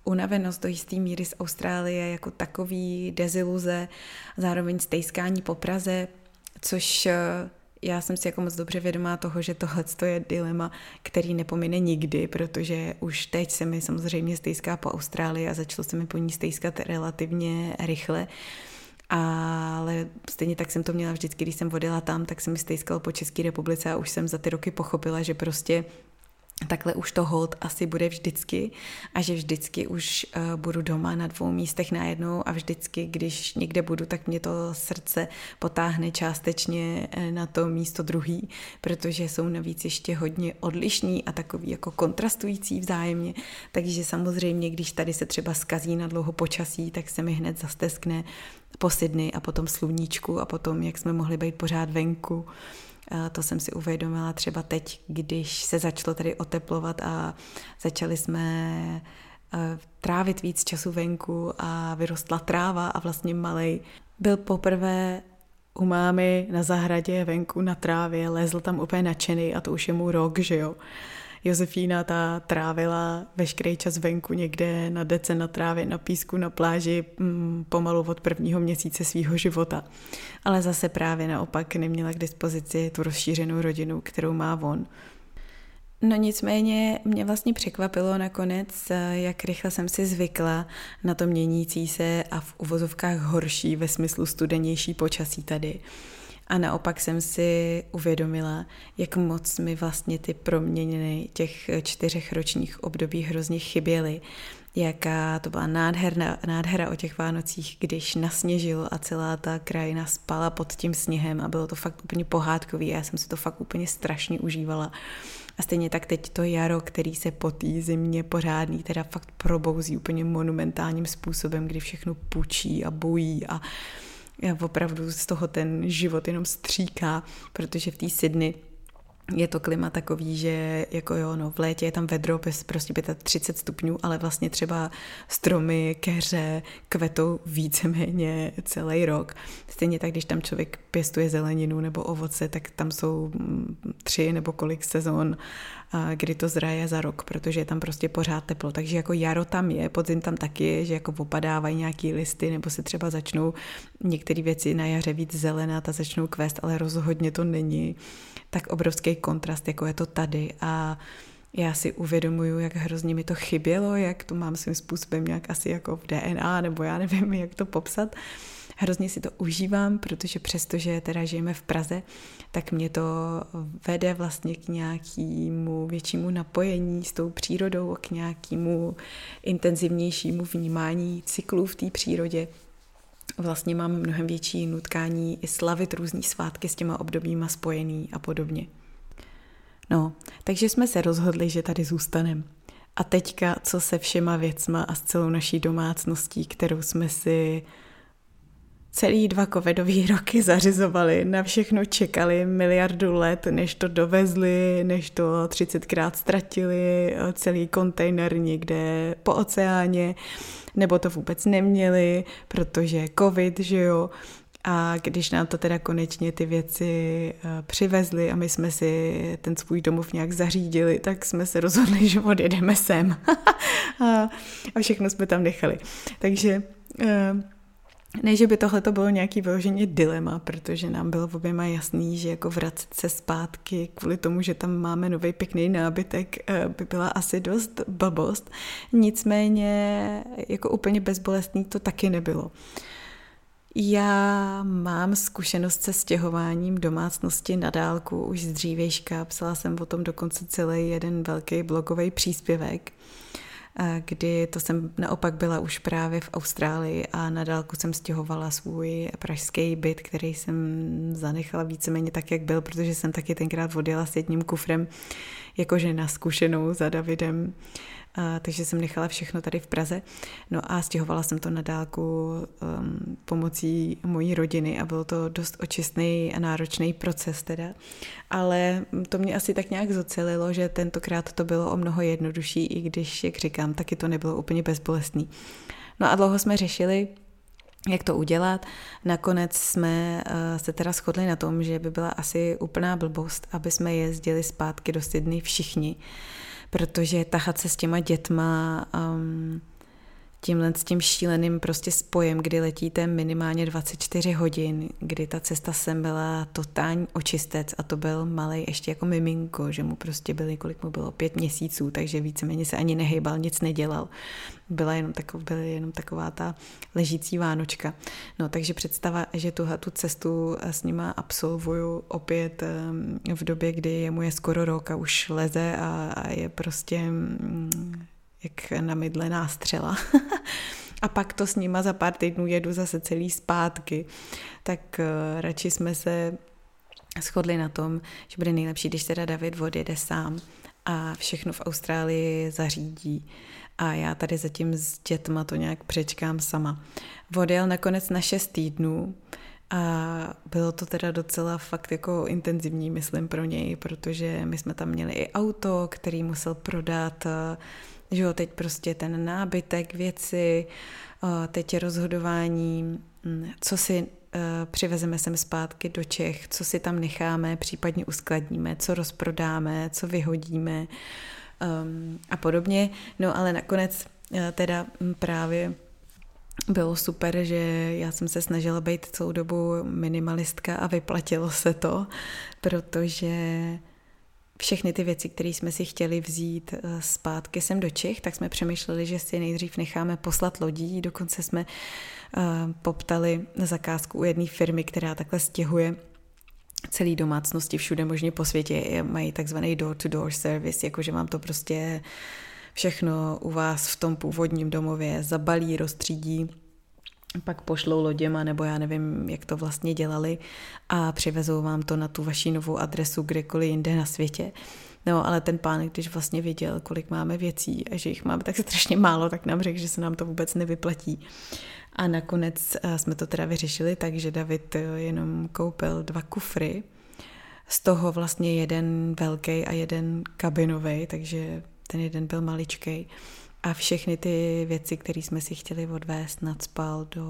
unavenost 0.04 0.62
do 0.62 0.70
jisté 0.70 0.96
míry 0.96 1.26
z 1.26 1.34
Austrálie 1.40 2.12
jako 2.12 2.32
takový 2.32 3.12
deziluze, 3.12 3.88
zároveň 4.38 4.80
stejskání 4.80 5.42
po 5.42 5.56
Praze, 5.56 6.08
což 6.62 7.06
eh, 7.06 7.50
já 7.82 8.02
jsem 8.02 8.18
si 8.18 8.28
jako 8.28 8.42
moc 8.42 8.56
dobře 8.56 8.80
vědomá 8.80 9.18
toho, 9.18 9.42
že 9.42 9.54
tohle 9.54 9.86
je 10.06 10.26
dilema, 10.30 10.72
který 11.04 11.34
nepomine 11.34 11.80
nikdy, 11.80 12.28
protože 12.28 12.94
už 13.00 13.26
teď 13.26 13.52
se 13.52 13.66
mi 13.66 13.82
samozřejmě 13.82 14.38
stejská 14.38 14.78
po 14.78 14.90
Austrálii 14.90 15.48
a 15.48 15.54
začalo 15.54 15.84
se 15.84 15.96
mi 15.96 16.08
po 16.08 16.18
ní 16.18 16.30
stejskat 16.30 16.80
relativně 16.80 17.76
rychle. 17.80 18.28
ale 19.10 20.08
stejně 20.30 20.56
tak 20.56 20.72
jsem 20.72 20.84
to 20.84 20.94
měla 20.94 21.14
vždycky, 21.14 21.46
když 21.46 21.56
jsem 21.56 21.74
odjela 21.74 22.02
tam, 22.02 22.26
tak 22.26 22.42
jsem 22.42 22.54
mi 22.54 22.60
stejskalo 22.60 23.00
po 23.00 23.12
České 23.12 23.44
republice 23.44 23.92
a 23.92 23.98
už 23.98 24.10
jsem 24.10 24.28
za 24.28 24.38
ty 24.38 24.50
roky 24.50 24.72
pochopila, 24.72 25.22
že 25.22 25.34
prostě 25.34 25.86
takhle 26.68 26.94
už 26.94 27.12
to 27.12 27.26
hold 27.26 27.56
asi 27.62 27.86
bude 27.86 28.10
vždycky 28.10 28.72
a 29.14 29.22
že 29.22 29.34
vždycky 29.34 29.88
už 29.88 30.26
uh, 30.36 30.60
budu 30.60 30.82
doma 30.82 31.16
na 31.16 31.28
dvou 31.28 31.52
místech 31.52 31.92
najednou 31.92 32.48
a 32.48 32.52
vždycky, 32.52 33.06
když 33.06 33.56
někde 33.56 33.82
budu, 33.82 34.06
tak 34.06 34.28
mě 34.28 34.40
to 34.40 34.50
srdce 34.74 35.28
potáhne 35.60 36.12
částečně 36.12 37.08
eh, 37.12 37.32
na 37.32 37.46
to 37.46 37.68
místo 37.68 38.04
druhý, 38.04 38.50
protože 38.82 39.24
jsou 39.24 39.50
navíc 39.50 39.86
ještě 39.86 40.16
hodně 40.16 40.54
odlišní 40.60 41.26
a 41.26 41.32
takový 41.32 41.70
jako 41.70 41.92
kontrastující 41.92 42.80
vzájemně, 42.80 43.34
takže 43.72 44.04
samozřejmě, 44.04 44.70
když 44.70 44.92
tady 44.92 45.14
se 45.14 45.26
třeba 45.26 45.54
skazí 45.54 45.96
na 45.96 46.08
dlouho 46.08 46.32
počasí, 46.32 46.92
tak 46.92 47.10
se 47.10 47.22
mi 47.22 47.34
hned 47.34 47.60
zasteskne 47.60 48.24
po 48.78 48.90
Sydney 48.90 49.32
a 49.34 49.40
potom 49.40 49.68
sluníčku 49.68 50.40
a 50.40 50.46
potom, 50.46 50.82
jak 50.82 50.98
jsme 50.98 51.14
mohli 51.14 51.38
být 51.38 51.56
pořád 51.56 51.90
venku 51.90 52.46
to 53.32 53.44
jsem 53.44 53.60
si 53.60 53.72
uvědomila 53.72 54.34
třeba 54.34 54.64
teď, 54.64 55.02
když 55.08 55.64
se 55.64 55.80
začalo 55.80 56.16
tady 56.16 56.36
oteplovat 56.36 57.02
a 57.02 57.36
začali 57.82 58.18
jsme 58.18 58.52
eh, 59.54 59.80
trávit 60.02 60.42
víc 60.42 60.64
času 60.64 60.92
venku 60.92 61.54
a 61.58 61.96
vyrostla 61.96 62.40
tráva 62.40 62.88
a 62.88 63.00
vlastně 63.00 63.34
malej 63.34 63.82
byl 64.20 64.38
poprvé 64.38 65.22
u 65.74 65.86
mámy 65.86 66.48
na 66.52 66.64
zahradě 66.64 67.26
venku 67.26 67.62
na 67.62 67.76
trávě, 67.76 68.30
lezl 68.30 68.60
tam 68.60 68.80
úplně 68.80 69.04
nadšený 69.04 69.56
a 69.56 69.62
to 69.62 69.72
už 69.72 69.88
je 69.88 69.94
mu 69.94 70.12
rok, 70.12 70.40
že 70.40 70.56
jo. 70.56 70.76
Josefína 71.44 72.04
ta 72.04 72.40
trávila 72.40 73.26
veškerý 73.38 73.78
čas 73.78 73.98
venku 73.98 74.34
někde 74.34 74.90
na 74.90 75.04
dece, 75.04 75.36
na 75.36 75.48
trávě, 75.48 75.86
na 75.86 75.98
písku, 75.98 76.38
na 76.38 76.50
pláži 76.50 77.06
mm, 77.20 77.66
pomalu 77.70 78.06
od 78.08 78.22
prvního 78.22 78.60
měsíce 78.60 79.06
svého 79.06 79.38
života. 79.38 79.84
Ale 80.44 80.62
zase 80.62 80.90
právě 80.90 81.28
naopak 81.28 81.76
neměla 81.76 82.12
k 82.12 82.20
dispozici 82.20 82.92
tu 82.96 83.04
rozšířenou 83.04 83.62
rodinu, 83.62 84.02
kterou 84.02 84.34
má 84.34 84.60
on. 84.62 84.86
No 86.02 86.16
nicméně 86.16 87.00
mě 87.06 87.26
vlastně 87.26 87.54
překvapilo 87.54 88.18
nakonec, 88.18 88.92
jak 89.12 89.44
rychle 89.44 89.72
jsem 89.72 89.90
si 89.90 90.06
zvykla 90.06 90.68
na 91.04 91.16
to 91.16 91.28
měnící 91.28 91.88
se 91.88 92.24
a 92.32 92.40
v 92.40 92.54
uvozovkách 92.58 93.18
horší 93.18 93.76
ve 93.76 93.88
smyslu 93.88 94.26
studenější 94.26 94.94
počasí 94.94 95.44
tady. 95.44 95.80
A 96.52 96.58
naopak 96.58 97.00
jsem 97.00 97.22
si 97.22 97.84
uvědomila, 97.92 98.66
jak 98.98 99.18
moc 99.18 99.60
mi 99.60 99.76
vlastně 99.76 100.20
ty 100.20 100.34
proměny 100.34 101.30
těch 101.34 101.70
čtyřech 101.84 102.34
ročních 102.34 102.84
období 102.84 103.22
hrozně 103.22 103.60
chyběly. 103.60 104.22
Jaká 104.76 105.40
to 105.40 105.50
byla 105.50 105.68
nádherná, 105.68 106.38
nádhera 106.48 106.90
o 106.90 106.96
těch 106.96 107.18
Vánocích, 107.18 107.78
když 107.80 108.16
nasněžilo 108.16 108.94
a 108.94 108.98
celá 108.98 109.38
ta 109.38 109.60
krajina 109.60 110.06
spala 110.06 110.50
pod 110.50 110.74
tím 110.74 110.94
sněhem 110.94 111.42
a 111.42 111.48
bylo 111.48 111.68
to 111.68 111.76
fakt 111.76 112.04
úplně 112.04 112.26
pohádkový 112.26 112.88
já 112.88 113.04
jsem 113.04 113.18
si 113.20 113.28
to 113.28 113.36
fakt 113.36 113.62
úplně 113.62 113.88
strašně 113.88 114.40
užívala. 114.40 114.92
A 115.58 115.62
stejně 115.62 115.90
tak 115.90 116.06
teď 116.06 116.30
to 116.30 116.44
jaro, 116.44 116.82
který 116.82 117.16
se 117.16 117.32
po 117.32 117.52
té 117.52 117.82
zimě 117.82 118.24
pořádný, 118.24 118.84
teda 118.84 119.04
fakt 119.04 119.32
probouzí 119.38 119.98
úplně 119.98 120.24
monumentálním 120.24 121.06
způsobem, 121.06 121.68
kdy 121.68 121.80
všechno 121.80 122.16
pučí 122.16 122.86
a 122.86 122.92
bojí 122.92 123.48
a 123.48 123.62
opravdu 124.62 125.12
z 125.12 125.26
toho 125.26 125.48
ten 125.48 125.90
život 125.90 126.28
jenom 126.28 126.46
stříká, 126.46 127.24
protože 127.54 127.92
v 127.92 127.98
té 127.98 128.10
Sydney 128.10 128.54
je 129.36 129.48
to 129.48 129.60
klima 129.60 129.90
takový, 129.90 130.38
že 130.38 130.86
jako 130.92 131.16
jo, 131.16 131.36
no, 131.36 131.52
v 131.52 131.60
létě 131.60 131.86
je 131.86 131.92
tam 131.92 132.08
vedro 132.08 132.38
bez 132.38 132.64
prostě 132.64 132.94
35 133.24 133.58
stupňů, 133.58 133.98
ale 134.04 134.18
vlastně 134.18 134.50
třeba 134.50 134.92
stromy, 135.28 135.96
keře 136.00 136.62
kvetou 136.90 137.40
víceméně 137.46 138.52
celý 138.64 139.06
rok. 139.06 139.34
Stejně 139.68 140.00
tak, 140.00 140.12
když 140.12 140.26
tam 140.26 140.42
člověk 140.42 140.80
pěstuje 140.92 141.30
zeleninu 141.30 141.80
nebo 141.80 142.04
ovoce, 142.04 142.50
tak 142.50 142.70
tam 142.70 142.92
jsou 142.92 143.32
tři 144.04 144.34
nebo 144.34 144.52
kolik 144.52 144.84
sezon, 144.84 145.38
kdy 146.16 146.36
to 146.36 146.48
zraje 146.50 146.88
za 146.88 147.02
rok, 147.02 147.24
protože 147.24 147.60
je 147.60 147.66
tam 147.66 147.80
prostě 147.80 148.10
pořád 148.10 148.44
teplo. 148.44 148.72
Takže 148.72 148.98
jako 148.98 149.14
jaro 149.14 149.46
tam 149.46 149.72
je, 149.72 149.90
podzim 149.90 150.22
tam 150.22 150.38
taky 150.38 150.64
je, 150.64 150.86
že 150.86 150.94
jako 150.94 151.14
opadávají 151.18 151.76
nějaký 151.76 152.14
listy 152.14 152.52
nebo 152.52 152.70
se 152.70 152.84
třeba 152.84 153.10
začnou 153.10 153.54
některé 154.04 154.42
věci 154.42 154.74
na 154.74 154.86
jaře 154.86 155.14
víc 155.14 155.36
zelenat 155.36 155.90
a 155.90 155.92
začnou 155.92 156.28
kvést, 156.28 156.60
ale 156.64 156.78
rozhodně 156.78 157.32
to 157.32 157.44
není 157.44 157.96
tak 158.50 158.68
obrovský 158.68 159.16
kontrast, 159.16 159.68
jako 159.68 159.86
je 159.86 159.94
to 159.94 160.06
tady 160.06 160.54
a 160.62 161.00
já 161.54 161.74
si 161.74 161.94
uvědomuju, 161.94 162.60
jak 162.60 162.76
hrozně 162.76 163.16
mi 163.16 163.24
to 163.24 163.36
chybělo, 163.36 163.96
jak 163.96 164.24
to 164.24 164.36
mám 164.36 164.56
svým 164.56 164.76
způsobem 164.76 165.26
nějak 165.26 165.50
asi 165.50 165.70
jako 165.70 165.96
v 165.96 166.08
DNA, 166.08 166.62
nebo 166.62 166.84
já 166.84 166.98
nevím, 166.98 167.34
jak 167.34 167.56
to 167.56 167.66
popsat. 167.66 168.16
Hrozně 168.84 169.10
si 169.10 169.20
to 169.20 169.30
užívám, 169.38 170.00
protože 170.00 170.40
přesto, 170.40 170.78
že 170.78 171.02
teda 171.02 171.26
žijeme 171.26 171.54
v 171.54 171.62
Praze, 171.62 172.02
tak 172.52 172.72
mě 172.72 172.90
to 172.90 173.02
vede 173.88 174.14
vlastně 174.14 174.56
k 174.56 174.68
nějakému 174.68 175.88
většímu 175.88 176.30
napojení 176.30 177.06
s 177.06 177.12
tou 177.12 177.30
přírodou, 177.30 177.98
k 178.02 178.12
nějakému 178.12 178.96
intenzivnějšímu 179.44 180.44
vnímání 180.44 181.24
cyklů 181.26 181.66
v 181.66 181.76
té 181.76 181.92
přírodě 181.92 182.48
vlastně 183.38 183.76
mám 183.76 183.92
mnohem 183.92 184.28
větší 184.28 184.68
nutkání 184.68 185.40
i 185.42 185.48
slavit 185.48 185.94
různý 185.94 186.24
svátky 186.24 186.70
s 186.70 186.76
těma 186.76 187.00
obdobíma 187.00 187.48
spojený 187.48 188.10
a 188.12 188.20
podobně. 188.20 188.68
No, 189.90 190.14
takže 190.44 190.70
jsme 190.70 190.88
se 190.88 191.02
rozhodli, 191.02 191.50
že 191.50 191.64
tady 191.64 191.84
zůstaneme. 191.84 192.44
A 192.96 193.04
teďka, 193.04 193.56
co 193.64 193.82
se 193.82 193.98
všema 193.98 194.38
věcma 194.38 194.84
a 194.84 194.96
s 194.96 195.02
celou 195.02 195.30
naší 195.30 195.60
domácností, 195.60 196.46
kterou 196.46 196.82
jsme 196.82 197.10
si 197.10 197.64
celý 198.92 199.28
dva 199.28 199.46
covidové 199.46 199.94
roky 200.10 200.42
zařizovali, 200.42 201.26
na 201.26 201.44
všechno 201.44 201.86
čekali 201.86 202.46
miliardu 202.46 203.14
let, 203.14 203.48
než 203.52 203.76
to 203.76 203.88
dovezli, 203.88 204.84
než 204.84 205.10
to 205.10 205.24
30krát 205.48 206.12
ztratili, 206.14 207.16
celý 207.34 207.68
kontejner 207.68 208.38
někde 208.38 209.16
po 209.24 209.34
oceáně, 209.34 210.16
nebo 210.76 211.00
to 211.00 211.10
vůbec 211.10 211.46
neměli, 211.46 212.24
protože 212.48 213.06
covid, 213.20 213.60
že 213.60 213.78
jo, 213.78 214.10
a 214.64 214.98
když 215.04 215.32
nám 215.32 215.48
to 215.48 215.58
teda 215.58 215.80
konečně 215.80 216.32
ty 216.32 216.46
věci 216.46 217.34
eh, 217.44 217.62
přivezli 217.62 218.32
a 218.32 218.36
my 218.36 218.50
jsme 218.50 218.72
si 218.72 219.38
ten 219.42 219.56
svůj 219.58 219.82
domov 219.82 220.14
nějak 220.14 220.32
zařídili, 220.32 221.00
tak 221.00 221.26
jsme 221.26 221.46
se 221.46 221.60
rozhodli, 221.60 222.08
že 222.08 222.22
odjedeme 222.22 222.76
sem. 222.76 223.18
a 224.76 224.80
všechno 224.82 225.10
jsme 225.10 225.26
tam 225.26 225.44
nechali. 225.44 225.78
Takže 226.20 226.64
eh, 227.02 227.34
ne, 228.24 228.36
že 228.36 228.48
by 228.48 228.58
tohle 228.58 228.82
to 228.82 228.92
bylo 228.92 229.10
nějaký 229.10 229.42
vyloženě 229.42 229.86
dilema, 229.86 230.40
protože 230.40 230.90
nám 230.90 231.12
bylo 231.12 231.30
oběma 231.34 231.66
jasný, 231.66 232.18
že 232.18 232.30
jako 232.30 232.50
vracet 232.50 232.94
se 232.94 233.10
zpátky 233.10 233.90
kvůli 233.96 234.18
tomu, 234.18 234.42
že 234.42 234.54
tam 234.54 234.78
máme 234.78 235.10
nový 235.10 235.34
pěkný 235.34 235.70
nábytek, 235.70 236.50
eh, 236.50 236.70
by 236.78 236.86
byla 236.86 237.08
asi 237.08 237.40
dost 237.40 237.82
blbost. 237.88 238.52
Nicméně 238.94 240.24
jako 240.50 240.70
úplně 240.70 241.02
bezbolestný 241.02 241.66
to 241.66 241.80
taky 241.80 242.10
nebylo. 242.10 242.52
Já 243.76 244.64
mám 244.64 245.16
zkušenost 245.16 245.84
se 245.84 245.94
stěhováním 245.94 246.76
domácnosti 246.76 247.58
na 247.58 247.70
dálku 247.70 248.24
už 248.24 248.44
z 248.44 248.52
dřívějška. 248.52 249.26
Psala 249.26 249.56
jsem 249.56 249.76
o 249.82 249.86
tom 249.86 250.04
dokonce 250.04 250.46
celý 250.46 250.90
jeden 250.90 251.24
velký 251.24 251.64
blogový 251.64 252.12
příspěvek 252.12 252.92
kdy 254.06 254.48
to 254.48 254.60
jsem 254.60 254.94
naopak 254.98 255.34
byla 255.34 255.60
už 255.60 255.80
právě 255.80 256.22
v 256.22 256.30
Austrálii 256.34 257.08
a 257.14 257.30
na 257.30 257.44
dálku 257.44 257.76
jsem 257.76 257.94
stěhovala 257.94 258.52
svůj 258.52 259.10
pražský 259.20 259.76
byt, 259.76 260.02
který 260.02 260.34
jsem 260.34 260.56
zanechala 261.16 261.64
víceméně 261.64 262.12
tak, 262.12 262.32
jak 262.32 262.42
byl, 262.42 262.62
protože 262.62 262.96
jsem 262.96 263.12
taky 263.12 263.36
tenkrát 263.36 263.76
odjela 263.76 264.06
s 264.06 264.16
jedním 264.16 264.42
kufrem 264.42 264.88
jakože 265.58 265.94
na 265.94 266.08
zkušenou 266.08 266.74
za 266.74 266.90
Davidem 266.90 267.54
a, 268.16 268.40
takže 268.40 268.66
jsem 268.66 268.82
nechala 268.82 269.08
všechno 269.08 269.42
tady 269.42 269.60
v 269.60 269.68
Praze. 269.68 270.02
No 270.52 270.62
a 270.72 270.82
stěhovala 270.82 271.24
jsem 271.24 271.40
to 271.40 271.50
na 271.50 271.62
dálku 271.62 272.32
um, 272.32 273.18
pomocí 273.26 273.98
mojí 274.04 274.36
rodiny 274.36 274.80
a 274.80 274.86
bylo 274.86 275.04
to 275.04 275.30
dost 275.30 275.58
očistný 275.60 276.34
a 276.36 276.40
náročný 276.40 276.94
proces 276.94 277.44
teda. 277.44 277.74
Ale 278.30 278.86
to 279.10 279.18
mě 279.18 279.36
asi 279.36 279.54
tak 279.54 279.70
nějak 279.70 279.92
zocelilo, 279.92 280.54
že 280.54 280.70
tentokrát 280.70 281.34
to 281.34 281.44
bylo 281.44 281.72
o 281.72 281.78
mnoho 281.78 282.02
jednodušší, 282.02 282.66
i 282.66 282.82
když, 282.82 283.24
jak 283.24 283.38
říkám, 283.38 283.74
taky 283.74 283.96
to 283.96 284.08
nebylo 284.08 284.36
úplně 284.36 284.64
bezbolestný. 284.64 285.30
No 286.00 286.12
a 286.12 286.16
dlouho 286.16 286.40
jsme 286.40 286.58
řešili, 286.58 287.08
jak 287.90 288.04
to 288.04 288.16
udělat. 288.16 288.66
Nakonec 289.06 289.54
jsme 289.54 290.24
uh, 290.26 290.58
se 290.58 290.74
teda 290.74 290.92
shodli 290.92 291.26
na 291.26 291.36
tom, 291.36 291.64
že 291.64 291.80
by 291.80 291.92
byla 291.92 292.10
asi 292.10 292.58
úplná 292.60 292.96
blbost, 292.96 293.48
aby 293.52 293.72
jsme 293.72 293.96
jezdili 293.96 294.44
zpátky 294.44 294.92
do 294.92 295.02
Sydney 295.02 295.42
všichni, 295.42 295.96
protože 296.72 297.26
tahat 297.26 297.58
se 297.58 297.70
s 297.70 297.76
těma 297.76 298.00
dětma 298.00 298.86
um, 298.94 299.62
tímhle 300.46 300.74
s 300.76 300.84
tím 300.84 301.02
šíleným 301.02 301.60
prostě 301.60 301.92
spojem, 301.92 302.38
kdy 302.38 302.62
letíte 302.62 303.08
minimálně 303.08 303.66
24 303.66 304.32
hodin, 304.32 304.90
kdy 305.00 305.28
ta 305.28 305.40
cesta 305.40 305.74
sem 305.74 306.02
byla 306.02 306.48
totální 306.54 307.08
očistec 307.14 307.76
a 307.78 307.84
to 307.84 307.98
byl 307.98 308.26
malý 308.26 308.66
ještě 308.68 308.92
jako 308.92 309.06
miminko, 309.06 309.72
že 309.72 309.84
mu 309.84 309.96
prostě 309.96 310.34
byly, 310.34 310.58
kolik 310.58 310.84
mu 310.84 310.90
bylo, 310.90 311.12
pět 311.12 311.36
měsíců, 311.36 311.92
takže 311.92 312.22
víceméně 312.22 312.66
se 312.66 312.78
ani 312.78 312.96
nehejbal, 312.96 313.38
nic 313.38 313.62
nedělal. 313.62 314.10
Byla 314.70 314.94
jenom, 314.94 315.14
takov, 315.14 315.44
byla 315.44 315.60
jenom 315.60 315.92
taková 315.92 316.32
ta 316.32 316.56
ležící 316.96 317.38
vánočka. 317.38 317.94
No 318.40 318.50
takže 318.50 318.74
představa, 318.74 319.26
že 319.34 319.52
tuhle 319.52 319.78
tu 319.78 319.92
cestu 319.92 320.58
s 320.62 320.84
nima 320.84 321.12
absolvuju 321.12 322.04
opět 322.08 322.64
v 323.36 323.44
době, 323.44 323.72
kdy 323.72 323.90
je 323.90 324.12
mu 324.12 324.22
je 324.22 324.32
skoro 324.32 324.66
rok 324.66 324.92
a 324.92 324.96
už 324.96 325.30
leze 325.30 325.76
a, 325.80 326.14
a 326.16 326.30
je 326.30 326.50
prostě 326.50 327.02
mm, 327.02 327.70
jak 328.44 328.72
namydlená 328.82 329.48
střela. 329.48 329.98
a 331.02 331.08
pak 331.08 331.34
to 331.34 331.48
s 331.48 331.56
nima 331.56 331.82
za 331.82 331.94
pár 331.94 332.14
týdnů 332.14 332.48
jedu 332.48 332.74
zase 332.74 333.00
celý 333.00 333.30
zpátky. 333.30 334.06
Tak 334.64 335.00
uh, 335.00 335.42
radši 335.42 335.72
jsme 335.72 335.96
se 335.96 336.38
shodli 337.22 337.58
na 337.58 337.70
tom, 337.70 338.02
že 338.28 338.36
bude 338.38 338.54
nejlepší, 338.54 338.90
když 338.90 339.04
teda 339.04 339.26
David 339.26 339.62
odjede 339.62 339.96
sám 339.96 340.40
a 340.86 341.14
všechno 341.16 341.54
v 341.54 341.62
Austrálii 341.62 342.52
zařídí. 342.52 343.26
A 343.78 343.94
já 343.94 344.16
tady 344.16 344.38
zatím 344.38 344.74
s 344.74 345.00
dětma 345.08 345.44
to 345.44 345.56
nějak 345.56 345.84
přečkám 345.84 346.40
sama. 346.40 346.84
Odjel 347.38 347.68
nakonec 347.68 348.10
na 348.10 348.22
šest 348.22 348.48
týdnů 348.48 349.16
a 349.70 350.34
bylo 350.52 350.72
to 350.72 350.86
teda 350.86 351.12
docela 351.12 351.58
fakt 351.58 351.92
jako 351.92 352.26
intenzivní, 352.28 352.90
myslím, 352.90 353.28
pro 353.28 353.46
něj, 353.46 353.76
protože 353.76 354.42
my 354.46 354.58
jsme 354.58 354.74
tam 354.74 354.90
měli 354.90 355.14
i 355.14 355.32
auto, 355.32 355.88
který 355.92 356.24
musel 356.24 356.56
prodat 356.56 357.26
uh, 357.26 357.32
že 358.12 358.24
jo, 358.24 358.34
teď 358.34 358.50
prostě 358.50 358.96
ten 358.96 359.26
nábytek, 359.26 359.94
věci, 359.94 360.68
teď 361.52 361.74
je 361.74 361.80
rozhodování, 361.80 363.00
mm, 363.24 363.50
co 363.62 363.78
si 363.78 364.08
e, 364.34 364.66
přivezeme 364.66 365.20
sem 365.20 365.38
zpátky 365.38 365.90
do 365.90 366.04
Čech, 366.04 366.48
co 366.48 366.66
si 366.66 366.80
tam 366.80 367.00
necháme, 367.00 367.56
případně 367.56 368.06
uskladníme, 368.06 368.76
co 368.76 368.94
rozprodáme, 368.94 369.90
co 369.94 370.08
vyhodíme 370.08 370.80
um, 370.82 372.20
a 372.30 372.38
podobně. 372.38 372.90
No 373.20 373.38
ale 373.38 373.54
nakonec 373.54 374.06
e, 374.34 374.52
teda 374.52 374.86
právě 375.20 375.74
bylo 376.68 376.96
super, 376.96 377.44
že 377.44 377.56
já 377.98 378.12
jsem 378.12 378.28
se 378.28 378.42
snažila 378.42 378.82
být 378.82 379.06
celou 379.06 379.32
dobu 379.32 379.84
minimalistka 379.84 380.76
a 380.76 380.88
vyplatilo 380.88 381.52
se 381.52 381.74
to, 381.74 382.08
protože 382.62 383.36
všechny 384.62 384.94
ty 384.94 385.04
věci, 385.04 385.30
které 385.30 385.50
jsme 385.50 385.72
si 385.72 385.86
chtěli 385.86 386.22
vzít 386.22 386.74
eh, 386.74 387.02
zpátky 387.02 387.62
sem 387.62 387.80
do 387.80 387.90
Čech, 387.90 388.22
tak 388.22 388.36
jsme 388.36 388.50
přemýšleli, 388.50 389.06
že 389.06 389.20
si 389.20 389.40
nejdřív 389.40 389.78
necháme 389.78 390.18
poslat 390.18 390.62
lodí. 390.62 391.02
Dokonce 391.02 391.44
jsme 391.44 391.66
uh, 391.66 392.44
poptali 392.82 393.48
zakázku 393.56 394.20
u 394.20 394.24
jedné 394.24 394.46
firmy, 394.46 394.84
která 394.84 395.16
takhle 395.16 395.40
stěhuje 395.40 395.96
celý 396.90 397.16
domácnosti 397.16 397.78
všude 397.78 398.06
možně 398.06 398.32
po 398.32 398.46
světě. 398.46 399.04
Mají 399.04 399.32
takzvaný 399.32 399.76
door-to-door 399.76 400.32
service, 400.32 400.86
jakože 400.86 401.12
vám 401.12 401.28
to 401.28 401.40
prostě 401.40 402.02
všechno 402.74 403.40
u 403.42 403.52
vás 403.52 403.88
v 403.88 403.96
tom 403.96 404.16
původním 404.16 404.70
domově 404.70 405.24
zabalí, 405.24 405.78
rozstřídí 405.78 406.50
pak 407.44 407.62
pošlou 407.62 408.04
loděma, 408.04 408.44
nebo 408.44 408.64
já 408.64 408.78
nevím, 408.78 409.30
jak 409.30 409.46
to 409.46 409.58
vlastně 409.58 409.94
dělali 409.94 410.38
a 410.90 411.12
přivezou 411.12 411.62
vám 411.62 411.82
to 411.82 411.98
na 411.98 412.08
tu 412.08 412.24
vaši 412.24 412.52
novou 412.52 412.78
adresu 412.78 413.22
kdekoliv 413.22 413.70
jinde 413.70 413.96
na 413.96 414.06
světě. 414.06 414.52
No, 415.06 415.28
ale 415.28 415.42
ten 415.42 415.58
pán, 415.58 415.90
když 415.90 416.14
vlastně 416.14 416.42
viděl, 416.42 416.80
kolik 416.80 417.10
máme 417.10 417.38
věcí 417.38 417.88
a 417.88 417.98
že 417.98 418.10
jich 418.10 418.26
máme 418.26 418.44
tak 418.44 418.58
strašně 418.58 418.98
málo, 418.98 419.30
tak 419.30 419.46
nám 419.46 419.62
řekl, 419.62 419.80
že 419.80 419.90
se 419.90 420.02
nám 420.02 420.16
to 420.16 420.26
vůbec 420.26 420.56
nevyplatí. 420.56 421.20
A 421.94 422.08
nakonec 422.08 422.78
eh, 422.84 422.98
jsme 422.98 423.16
to 423.16 423.28
teda 423.28 423.46
vyřešili 423.46 423.96
tak, 423.96 424.16
že 424.16 424.32
David 424.32 424.76
eh, 424.76 424.80
jenom 424.80 425.50
koupil 425.52 426.04
dva 426.04 426.22
kufry, 426.22 426.84
z 427.72 427.80
toho 427.80 428.12
vlastně 428.12 428.56
jeden 428.56 429.16
velký 429.20 429.66
a 429.66 429.72
jeden 429.72 430.24
kabinový, 430.38 431.08
takže 431.08 431.64
ten 431.88 432.02
jeden 432.02 432.28
byl 432.28 432.42
maličkej. 432.42 433.06
A 433.64 433.74
všechny 433.74 434.18
ty 434.18 434.66
věci, 434.70 434.98
které 434.98 435.22
jsme 435.22 435.42
si 435.42 435.56
chtěli 435.56 435.88
odvést, 435.88 436.42
nadspal 436.42 437.06
do 437.06 437.26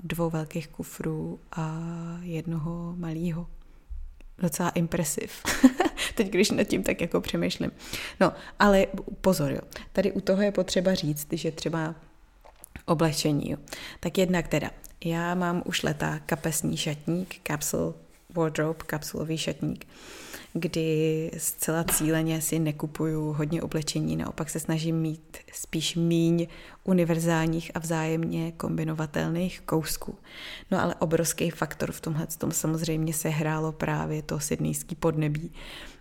dvou 0.00 0.30
velkých 0.30 0.68
kufrů 0.68 1.40
a 1.52 1.80
jednoho 2.22 2.94
malého. 2.96 3.46
Docela 4.38 4.70
impresiv. 4.70 5.42
Teď, 6.14 6.30
když 6.30 6.50
nad 6.50 6.64
tím 6.64 6.82
tak 6.82 7.00
jako 7.00 7.20
přemýšlím. 7.20 7.70
No, 8.20 8.32
ale 8.58 8.86
pozor, 9.20 9.52
jo. 9.52 9.60
Tady 9.92 10.12
u 10.12 10.20
toho 10.20 10.42
je 10.42 10.52
potřeba 10.52 10.94
říct, 10.94 11.28
že 11.32 11.50
třeba 11.50 11.94
oblečení, 12.84 13.50
jo. 13.50 13.58
Tak 14.00 14.18
jednak 14.18 14.48
teda, 14.48 14.70
já 15.04 15.34
mám 15.34 15.62
už 15.64 15.82
leta 15.82 16.18
kapesní 16.26 16.76
šatník, 16.76 17.40
capsule 17.46 17.92
wardrobe, 18.34 18.84
kapsulový 18.86 19.38
šatník 19.38 19.86
kdy 20.58 21.30
zcela 21.38 21.84
cíleně 21.84 22.40
si 22.40 22.58
nekupuju 22.58 23.32
hodně 23.32 23.62
oblečení, 23.62 24.16
naopak 24.16 24.50
se 24.50 24.60
snažím 24.60 24.96
mít 24.96 25.38
spíš 25.52 25.94
míň 25.94 26.46
univerzálních 26.84 27.70
a 27.74 27.78
vzájemně 27.78 28.52
kombinovatelných 28.52 29.60
kousků. 29.60 30.14
No 30.70 30.82
ale 30.82 30.94
obrovský 30.94 31.50
faktor 31.50 31.92
v 31.92 32.00
tomhle 32.00 32.26
tom 32.26 32.52
samozřejmě 32.52 33.12
se 33.12 33.28
hrálo 33.28 33.72
právě 33.72 34.22
to 34.22 34.40
sydnýský 34.40 34.94
podnebí, 34.94 35.52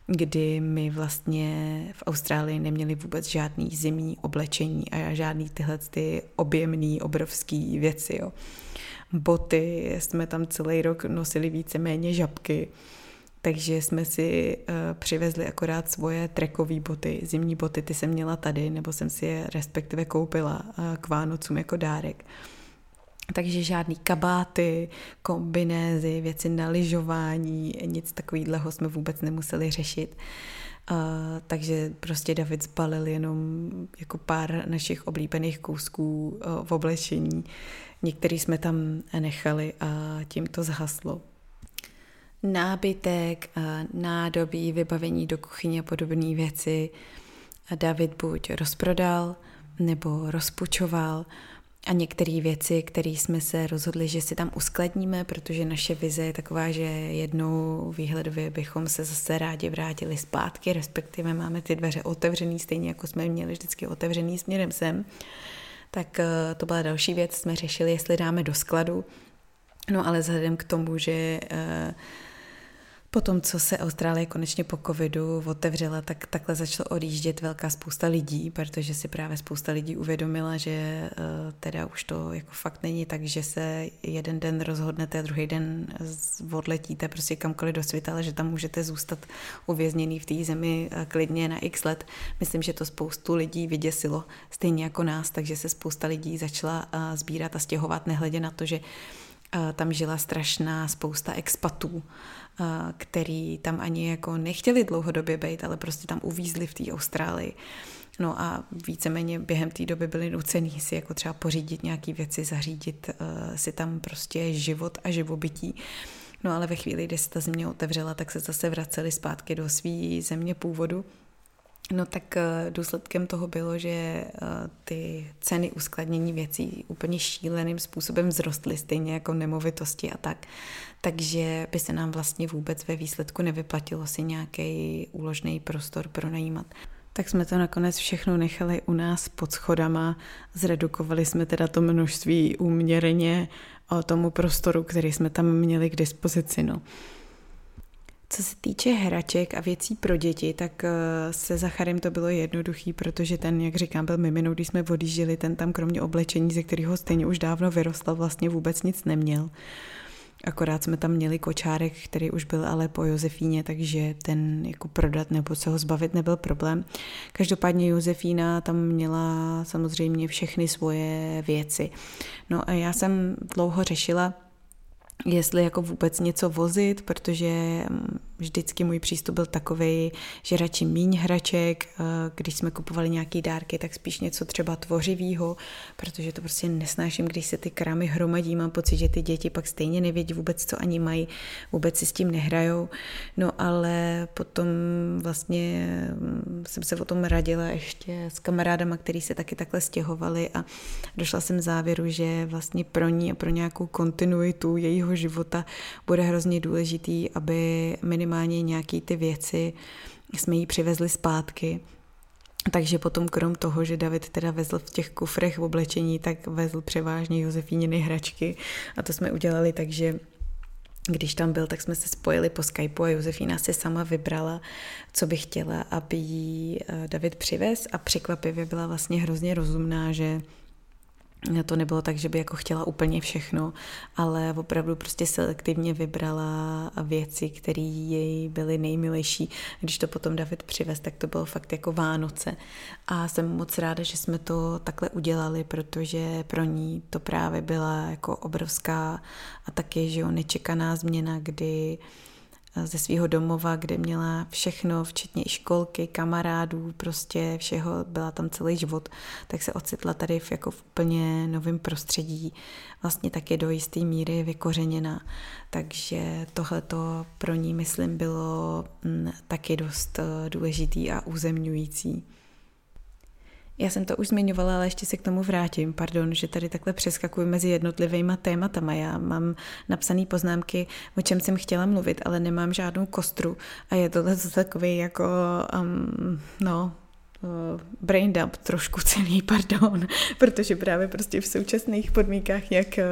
kdy 0.08 0.60
my 0.60 0.90
vlastně 0.90 1.50
v 1.94 2.04
Austrálii 2.06 2.60
neměli 2.60 2.96
vůbec 2.96 3.28
žádný 3.28 3.70
zimní 3.76 4.18
oblečení 4.22 4.92
a 4.92 5.14
žádný 5.14 5.50
tyhle 5.50 5.78
ty 5.78 6.24
objemný, 6.36 7.02
obrovský 7.02 7.80
věci. 7.80 8.18
Jo. 8.22 8.34
Boty, 9.14 9.96
jsme 10.00 10.28
tam 10.28 10.48
celý 10.48 10.82
rok 10.82 11.06
nosili 11.06 11.50
víceméně 11.50 12.14
žabky, 12.14 12.68
takže 13.46 13.82
jsme 13.82 14.06
si 14.06 14.58
uh, 14.58 14.76
přivezli 15.00 15.48
akorát 15.48 15.92
svoje 15.92 16.28
trekové 16.28 16.80
boty, 16.80 17.20
zimní 17.24 17.56
boty, 17.56 17.82
ty 17.82 17.94
jsem 17.94 18.10
měla 18.10 18.36
tady, 18.36 18.70
nebo 18.70 18.94
jsem 18.94 19.10
si 19.10 19.26
je 19.26 19.48
respektive 19.54 20.06
koupila 20.06 20.62
uh, 20.66 20.96
k 21.02 21.10
Vánocům 21.10 21.58
jako 21.58 21.78
dárek. 21.78 22.26
Takže 23.34 23.64
žádný 23.64 23.96
kabáty, 23.96 24.90
kombinézy, 25.22 26.22
věci 26.22 26.50
na 26.50 26.70
lyžování, 26.70 27.74
nic 27.86 28.12
takového 28.12 28.72
jsme 28.72 28.88
vůbec 28.88 29.22
nemuseli 29.22 29.72
řešit. 29.72 30.18
Uh, 30.92 30.98
takže 31.48 31.94
prostě 32.00 32.36
David 32.36 32.64
zbalil 32.64 33.08
jenom 33.08 33.70
jako 34.00 34.18
pár 34.18 34.64
našich 34.68 35.08
oblíbených 35.08 35.60
kousků 35.60 36.30
uh, 36.30 36.66
v 36.66 36.72
oblečení. 36.72 37.44
Některý 38.02 38.40
jsme 38.40 38.58
tam 38.58 39.02
nechali 39.20 39.74
a 39.80 40.20
tím 40.28 40.48
to 40.48 40.64
zhaslo 40.64 41.22
nábytek, 42.46 43.50
nádobí, 43.94 44.72
vybavení 44.72 45.28
do 45.28 45.38
kuchyně 45.38 45.80
a 45.80 45.84
podobné 45.84 46.36
věci 46.36 46.90
David 47.76 48.24
buď 48.24 48.50
rozprodal 48.50 49.36
nebo 49.80 50.32
rozpučoval 50.32 51.26
a 51.88 51.94
některé 51.94 52.42
věci, 52.42 52.84
které 52.84 53.10
jsme 53.10 53.42
se 53.42 53.68
rozhodli, 53.68 54.08
že 54.08 54.22
si 54.22 54.36
tam 54.36 54.52
uskladníme, 54.56 55.24
protože 55.24 55.66
naše 55.66 55.96
vize 55.96 56.24
je 56.24 56.34
taková, 56.34 56.72
že 56.72 56.82
jednou 56.82 57.92
výhledově 57.98 58.50
bychom 58.50 58.88
se 58.88 59.04
zase 59.04 59.38
rádi 59.38 59.70
vrátili 59.70 60.18
zpátky, 60.18 60.74
respektive 60.74 61.34
máme 61.34 61.62
ty 61.62 61.76
dveře 61.76 62.04
otevřený, 62.04 62.60
stejně 62.60 62.88
jako 62.88 63.08
jsme 63.08 63.26
měli 63.26 63.52
vždycky 63.52 63.88
otevřený 63.88 64.38
směrem 64.38 64.72
sem. 64.72 65.06
Tak 65.92 66.20
eh, 66.20 66.56
to 66.58 66.66
byla 66.66 66.82
další 66.82 67.14
věc, 67.14 67.36
jsme 67.36 67.56
řešili, 67.56 67.92
jestli 67.92 68.18
dáme 68.18 68.44
do 68.44 68.54
skladu. 68.54 69.06
No 69.92 70.08
ale 70.08 70.20
vzhledem 70.20 70.58
k 70.58 70.64
tomu, 70.64 70.98
že 70.98 71.40
uh, 73.16 73.22
po 73.22 73.22
tom, 73.22 73.42
co 73.42 73.60
se 73.60 73.78
Austrálie 73.78 74.26
konečně 74.26 74.64
po 74.64 74.78
covidu 74.78 75.44
otevřela, 75.46 76.02
tak 76.02 76.28
takhle 76.28 76.56
začalo 76.56 76.88
odjíždět 76.90 77.42
velká 77.42 77.70
spousta 77.70 78.08
lidí, 78.08 78.52
protože 78.52 78.94
si 78.94 79.08
právě 79.08 79.38
spousta 79.38 79.72
lidí 79.72 79.98
uvědomila, 79.98 80.58
že 80.58 81.10
uh, 81.12 81.52
teda 81.60 81.86
už 81.86 82.04
to 82.04 82.34
jako 82.34 82.52
fakt 82.52 82.84
není 82.84 83.06
tak, 83.06 83.24
že 83.24 83.44
se 83.44 83.88
jeden 84.04 84.40
den 84.40 84.62
rozhodnete 84.62 85.20
a 85.20 85.22
druhý 85.22 85.48
den 85.48 85.88
odletíte 86.54 87.08
prostě 87.08 87.36
kamkoliv 87.36 87.76
do 87.76 87.84
světa, 87.84 88.12
ale 88.12 88.24
že 88.24 88.34
tam 88.34 88.50
můžete 88.50 88.84
zůstat 88.84 89.26
uvězněný 89.66 90.20
v 90.20 90.26
té 90.26 90.44
zemi 90.44 90.90
uh, 90.92 91.06
klidně 91.06 91.48
na 91.48 91.58
x 91.60 91.84
let. 91.84 92.06
Myslím, 92.40 92.62
že 92.62 92.74
to 92.74 92.86
spoustu 92.86 93.36
lidí 93.36 93.68
vyděsilo, 93.68 94.24
stejně 94.50 94.84
jako 94.84 95.04
nás, 95.04 95.30
takže 95.30 95.58
se 95.58 95.70
spousta 95.70 96.08
lidí 96.08 96.38
začala 96.38 96.88
uh, 96.94 97.16
sbírat 97.16 97.56
a 97.56 97.60
stěhovat, 97.60 98.08
nehledě 98.08 98.40
na 98.40 98.52
to, 98.52 98.66
že 98.66 98.80
tam 99.76 99.94
žila 99.94 100.18
strašná 100.18 100.88
spousta 100.88 101.34
expatů, 101.34 102.04
který 102.98 103.58
tam 103.58 103.82
ani 103.82 104.10
jako 104.10 104.38
nechtěli 104.38 104.84
dlouhodobě 104.84 105.38
být, 105.38 105.64
ale 105.64 105.78
prostě 105.78 106.08
tam 106.08 106.20
uvízli 106.24 106.68
v 106.68 106.74
té 106.74 106.92
Austrálii. 106.92 107.54
No 108.20 108.42
a 108.42 108.64
víceméně 108.88 109.40
během 109.40 109.72
té 109.72 109.86
doby 109.86 110.08
byli 110.08 110.30
nucený 110.30 110.80
si 110.80 110.96
jako 110.96 111.14
třeba 111.14 111.34
pořídit 111.34 111.84
nějaké 111.84 112.14
věci, 112.14 112.46
zařídit 112.46 113.10
uh, 113.10 113.56
si 113.56 113.72
tam 113.72 114.00
prostě 114.00 114.54
život 114.54 114.98
a 115.04 115.12
živobytí. 115.12 115.76
No 116.44 116.52
ale 116.52 116.68
ve 116.68 116.76
chvíli, 116.76 117.06
kdy 117.06 117.18
se 117.18 117.30
ta 117.30 117.40
země 117.40 117.68
otevřela, 117.68 118.14
tak 118.14 118.32
se 118.32 118.40
zase 118.40 118.70
vraceli 118.70 119.12
zpátky 119.12 119.56
do 119.56 119.70
své 119.70 120.22
země 120.22 120.56
původu. 120.56 121.06
No 121.92 122.06
tak 122.06 122.38
eh, 122.38 122.68
důsledkem 122.70 123.28
toho 123.28 123.48
bylo, 123.48 123.78
že 123.78 123.90
eh, 123.90 124.28
ty 124.84 125.28
ceny 125.40 125.72
uskladnění 125.72 126.34
věcí 126.34 126.86
úplně 126.88 127.20
šíleným 127.20 127.80
způsobem 127.80 128.30
vzrostly, 128.30 128.78
stejně 128.78 129.14
jako 129.14 129.34
nemovitosti 129.34 130.12
a 130.12 130.18
tak. 130.18 130.48
Takže 131.02 131.68
by 131.72 131.80
se 131.80 131.94
nám 131.94 132.12
vlastně 132.12 132.48
vůbec 132.48 132.88
ve 132.88 132.96
výsledku 132.96 133.42
nevyplatilo 133.42 134.08
si 134.08 134.24
nějaký 134.24 135.08
úložný 135.12 135.60
prostor 135.60 136.08
pronajímat. 136.08 136.66
Tak 137.14 137.30
jsme 137.30 137.46
to 137.46 137.58
nakonec 137.58 137.98
všechno 137.98 138.38
nechali 138.38 138.82
u 138.86 138.94
nás 138.94 139.30
pod 139.30 139.52
schodama, 139.52 140.18
zredukovali 140.54 141.26
jsme 141.26 141.46
teda 141.46 141.68
to 141.68 141.82
množství 141.82 142.58
úměrně 142.58 143.48
tomu 144.06 144.30
prostoru, 144.30 144.84
který 144.84 145.12
jsme 145.12 145.30
tam 145.30 145.46
měli 145.46 145.90
k 145.90 145.96
dispozici. 145.96 146.64
No. 146.64 146.82
Co 148.30 148.44
se 148.44 148.56
týče 148.62 148.92
hraček 148.94 149.54
a 149.54 149.60
věcí 149.60 149.96
pro 149.96 150.18
děti, 150.18 150.54
tak 150.54 150.84
eh, 150.84 150.90
se 151.34 151.58
Zacharem 151.58 152.00
to 152.00 152.12
bylo 152.12 152.28
jednoduchý, 152.28 152.94
protože 152.94 153.38
ten, 153.38 153.62
jak 153.62 153.76
říkám, 153.76 154.06
byl 154.06 154.18
miminou, 154.18 154.54
když 154.54 154.68
jsme 154.68 154.84
odjížděli, 154.84 155.38
ten 155.38 155.56
tam 155.56 155.74
kromě 155.74 156.02
oblečení, 156.02 156.52
ze 156.54 156.64
kterého 156.64 156.98
stejně 156.98 157.26
už 157.26 157.40
dávno 157.40 157.72
vyrostl, 157.72 158.16
vlastně 158.16 158.50
vůbec 158.50 158.84
nic 158.84 159.04
neměl. 159.04 159.50
Akorát 160.44 160.84
jsme 160.84 160.98
tam 160.98 161.12
měli 161.12 161.40
kočárek, 161.40 161.94
který 162.04 162.32
už 162.32 162.44
byl 162.44 162.66
ale 162.66 162.88
po 162.88 163.04
Josefíně, 163.04 163.64
takže 163.64 164.16
ten 164.24 164.66
jako 164.66 164.88
prodat 164.88 165.32
nebo 165.32 165.56
se 165.56 165.70
ho 165.70 165.78
zbavit 165.78 166.14
nebyl 166.14 166.38
problém. 166.38 166.86
Každopádně 167.32 167.88
Josefína 167.88 168.62
tam 168.62 168.76
měla 168.76 169.64
samozřejmě 169.64 170.28
všechny 170.28 170.68
svoje 170.68 171.44
věci. 171.48 171.90
No 172.50 172.70
a 172.70 172.72
já 172.72 172.94
jsem 172.94 173.36
dlouho 173.56 173.84
řešila, 173.84 174.34
jestli 175.26 175.64
jako 175.64 175.82
vůbec 175.82 176.20
něco 176.20 176.50
vozit, 176.50 177.02
protože 177.02 177.86
mm, 177.90 178.20
vždycky 178.38 178.84
můj 178.84 179.00
přístup 179.00 179.36
byl 179.36 179.46
takový, 179.46 180.12
že 180.44 180.58
radši 180.58 180.86
míň 180.86 181.18
hraček, 181.18 181.86
eh, 181.86 182.04
když 182.36 182.56
jsme 182.56 182.72
kupovali 182.72 183.10
nějaký 183.10 183.42
dárky, 183.42 183.78
tak 183.78 183.94
spíš 183.94 184.20
něco 184.20 184.46
třeba 184.46 184.76
tvořivého, 184.76 185.58
protože 185.96 186.32
to 186.32 186.42
prostě 186.42 186.70
nesnáším, 186.70 187.26
když 187.26 187.46
se 187.46 187.58
ty 187.58 187.70
krámy 187.72 188.06
hromadí, 188.06 188.56
mám 188.56 188.72
pocit, 188.72 188.98
že 188.98 189.10
ty 189.10 189.22
děti 189.22 189.50
pak 189.50 189.68
stejně 189.68 190.02
nevědí 190.02 190.34
vůbec, 190.34 190.66
co 190.66 190.82
ani 190.82 191.00
mají, 191.00 191.28
vůbec 191.72 191.98
si 191.98 192.06
s 192.06 192.12
tím 192.12 192.32
nehrajou. 192.32 192.90
No 193.38 193.52
ale 193.58 194.28
potom 194.34 194.68
vlastně 195.18 195.88
mm, 196.14 196.64
jsem 196.68 196.84
se 196.84 196.96
o 196.96 197.06
tom 197.06 197.24
radila 197.24 197.64
ještě 197.64 198.26
s 198.26 198.40
kamarádama, 198.40 198.98
který 198.98 199.22
se 199.22 199.36
taky 199.36 199.56
takhle 199.56 199.82
stěhovali 199.82 200.50
a 200.50 200.66
došla 201.18 201.42
jsem 201.42 201.62
závěru, 201.62 202.10
že 202.10 202.46
vlastně 202.46 202.84
pro 202.84 203.10
ní 203.10 203.32
a 203.32 203.36
pro 203.36 203.50
nějakou 203.50 203.88
kontinuitu 203.88 204.78
jejího 204.78 205.05
života 205.14 205.66
bude 206.08 206.24
hrozně 206.24 206.60
důležitý, 206.60 207.30
aby 207.30 207.98
minimálně 208.02 208.62
nějaký 208.62 209.02
ty 209.02 209.16
věci 209.16 209.74
jsme 210.34 210.56
jí 210.56 210.66
přivezli 210.66 211.10
zpátky. 211.10 211.80
Takže 212.72 213.00
potom 213.00 213.28
krom 213.28 213.56
toho, 213.56 213.84
že 213.86 213.98
David 213.98 214.30
teda 214.30 214.52
vezl 214.52 214.80
v 214.80 214.90
těch 214.90 215.10
kufrech 215.10 215.58
v 215.58 215.64
oblečení, 215.64 216.20
tak 216.20 216.48
vezl 216.48 216.82
převážně 216.82 217.42
Josefíniny 217.42 218.00
hračky 218.00 218.58
a 218.98 219.04
to 219.04 219.14
jsme 219.14 219.32
udělali 219.32 219.74
tak, 219.74 219.90
že 219.92 220.20
když 221.08 221.36
tam 221.36 221.54
byl, 221.54 221.68
tak 221.68 221.82
jsme 221.82 221.96
se 221.96 222.08
spojili 222.08 222.50
po 222.50 222.64
Skypeu 222.64 223.04
a 223.04 223.10
Josefína 223.10 223.58
si 223.58 223.74
sama 223.74 224.04
vybrala, 224.04 224.62
co 225.14 225.28
by 225.28 225.38
chtěla, 225.38 225.82
aby 225.82 226.18
jí 226.18 226.80
eh, 226.88 227.08
David 227.08 227.36
přivez 227.36 227.88
a 227.92 227.98
překvapivě 227.98 228.66
byla 228.66 228.88
vlastně 228.88 229.22
hrozně 229.22 229.54
rozumná, 229.54 230.12
že 230.12 230.42
to 231.66 231.76
nebylo 231.76 232.02
tak, 232.02 232.18
že 232.18 232.30
by 232.30 232.38
jako 232.38 232.56
chtěla 232.58 232.88
úplně 232.88 233.22
všechno, 233.22 233.74
ale 234.18 234.54
opravdu 234.58 234.96
prostě 234.96 235.26
selektivně 235.26 235.94
vybrala 235.94 236.92
věci, 237.04 237.50
které 237.50 237.82
jej 237.82 238.50
byly 238.50 238.78
nejmilejší. 238.78 239.50
Když 239.82 239.98
to 239.98 240.08
potom 240.08 240.36
David 240.36 240.64
přivez, 240.64 241.00
tak 241.00 241.16
to 241.16 241.28
bylo 241.28 241.46
fakt 241.46 241.72
jako 241.72 241.92
Vánoce. 241.92 242.56
A 243.08 243.28
jsem 243.28 243.58
moc 243.58 243.78
ráda, 243.78 244.04
že 244.04 244.18
jsme 244.18 244.38
to 244.40 244.80
takhle 244.80 245.10
udělali, 245.10 245.64
protože 245.64 246.44
pro 246.44 246.64
ní 246.64 247.04
to 247.10 247.20
právě 247.20 247.62
byla 247.62 248.02
jako 248.10 248.36
obrovská 248.36 249.22
a 249.66 249.72
taky, 249.72 250.10
že 250.10 250.20
jo, 250.20 250.32
nečekaná 250.32 250.96
změna, 250.96 251.40
kdy 251.40 251.98
ze 252.84 252.98
svého 252.98 253.28
domova, 253.28 253.76
kde 253.76 253.98
měla 253.98 254.48
všechno, 254.50 255.04
včetně 255.04 255.44
i 255.46 255.50
školky, 255.50 256.08
kamarádů, 256.08 256.94
prostě 256.98 257.58
všeho, 257.58 257.92
byla 258.08 258.32
tam 258.32 258.50
celý 258.50 258.78
život, 258.78 259.10
tak 259.48 259.62
se 259.62 259.74
ocitla 259.74 260.14
tady 260.14 260.40
v, 260.40 260.52
jako 260.52 260.72
v 260.72 260.84
úplně 260.86 261.48
novém 261.48 261.80
prostředí, 261.80 262.54
vlastně 263.02 263.30
taky 263.30 263.58
do 263.58 263.70
jisté 263.70 264.00
míry 264.00 264.44
vykořeněna. 264.44 265.22
Takže 265.70 266.48
tohle 266.54 266.82
to 266.82 267.26
pro 267.38 267.54
ní, 267.54 267.74
myslím, 267.74 268.18
bylo 268.18 268.86
mm, 269.04 269.32
taky 269.48 269.78
dost 269.78 270.20
eh, 270.20 270.50
důležitý 270.50 271.12
a 271.12 271.22
uzemňující. 271.22 272.24
Já 273.78 273.90
jsem 273.90 274.06
to 274.06 274.16
už 274.16 274.28
zmiňovala, 274.28 274.76
ale 274.76 274.86
ještě 274.86 275.06
se 275.06 275.18
k 275.18 275.22
tomu 275.22 275.44
vrátím. 275.44 275.94
Pardon, 275.94 276.36
že 276.36 276.48
tady 276.48 276.70
takhle 276.70 276.94
přeskakuju 276.94 277.48
mezi 277.48 277.70
jednotlivými 277.70 278.34
tématama. 278.42 278.94
Já 278.94 279.18
mám 279.18 279.56
napsané 279.90 280.26
poznámky, 280.26 280.88
o 281.18 281.22
čem 281.22 281.40
jsem 281.40 281.58
chtěla 281.58 281.86
mluvit, 281.86 282.22
ale 282.26 282.40
nemám 282.40 282.74
žádnou 282.74 283.06
kostru. 283.06 283.58
A 283.90 283.96
je 283.96 284.10
tohle 284.10 284.38
takový 284.54 284.98
jako, 284.98 285.24
um, 285.82 286.42
no, 286.62 286.96
uh, 287.42 287.82
brain 288.02 288.34
dump 288.34 288.58
trošku 288.58 289.02
celý, 289.02 289.42
pardon, 289.42 290.08
protože 290.40 290.76
právě 290.76 291.08
prostě 291.08 291.42
v 291.42 291.48
současných 291.48 292.12
podmínkách, 292.12 292.72
jak 292.72 292.88
uh, 292.98 293.04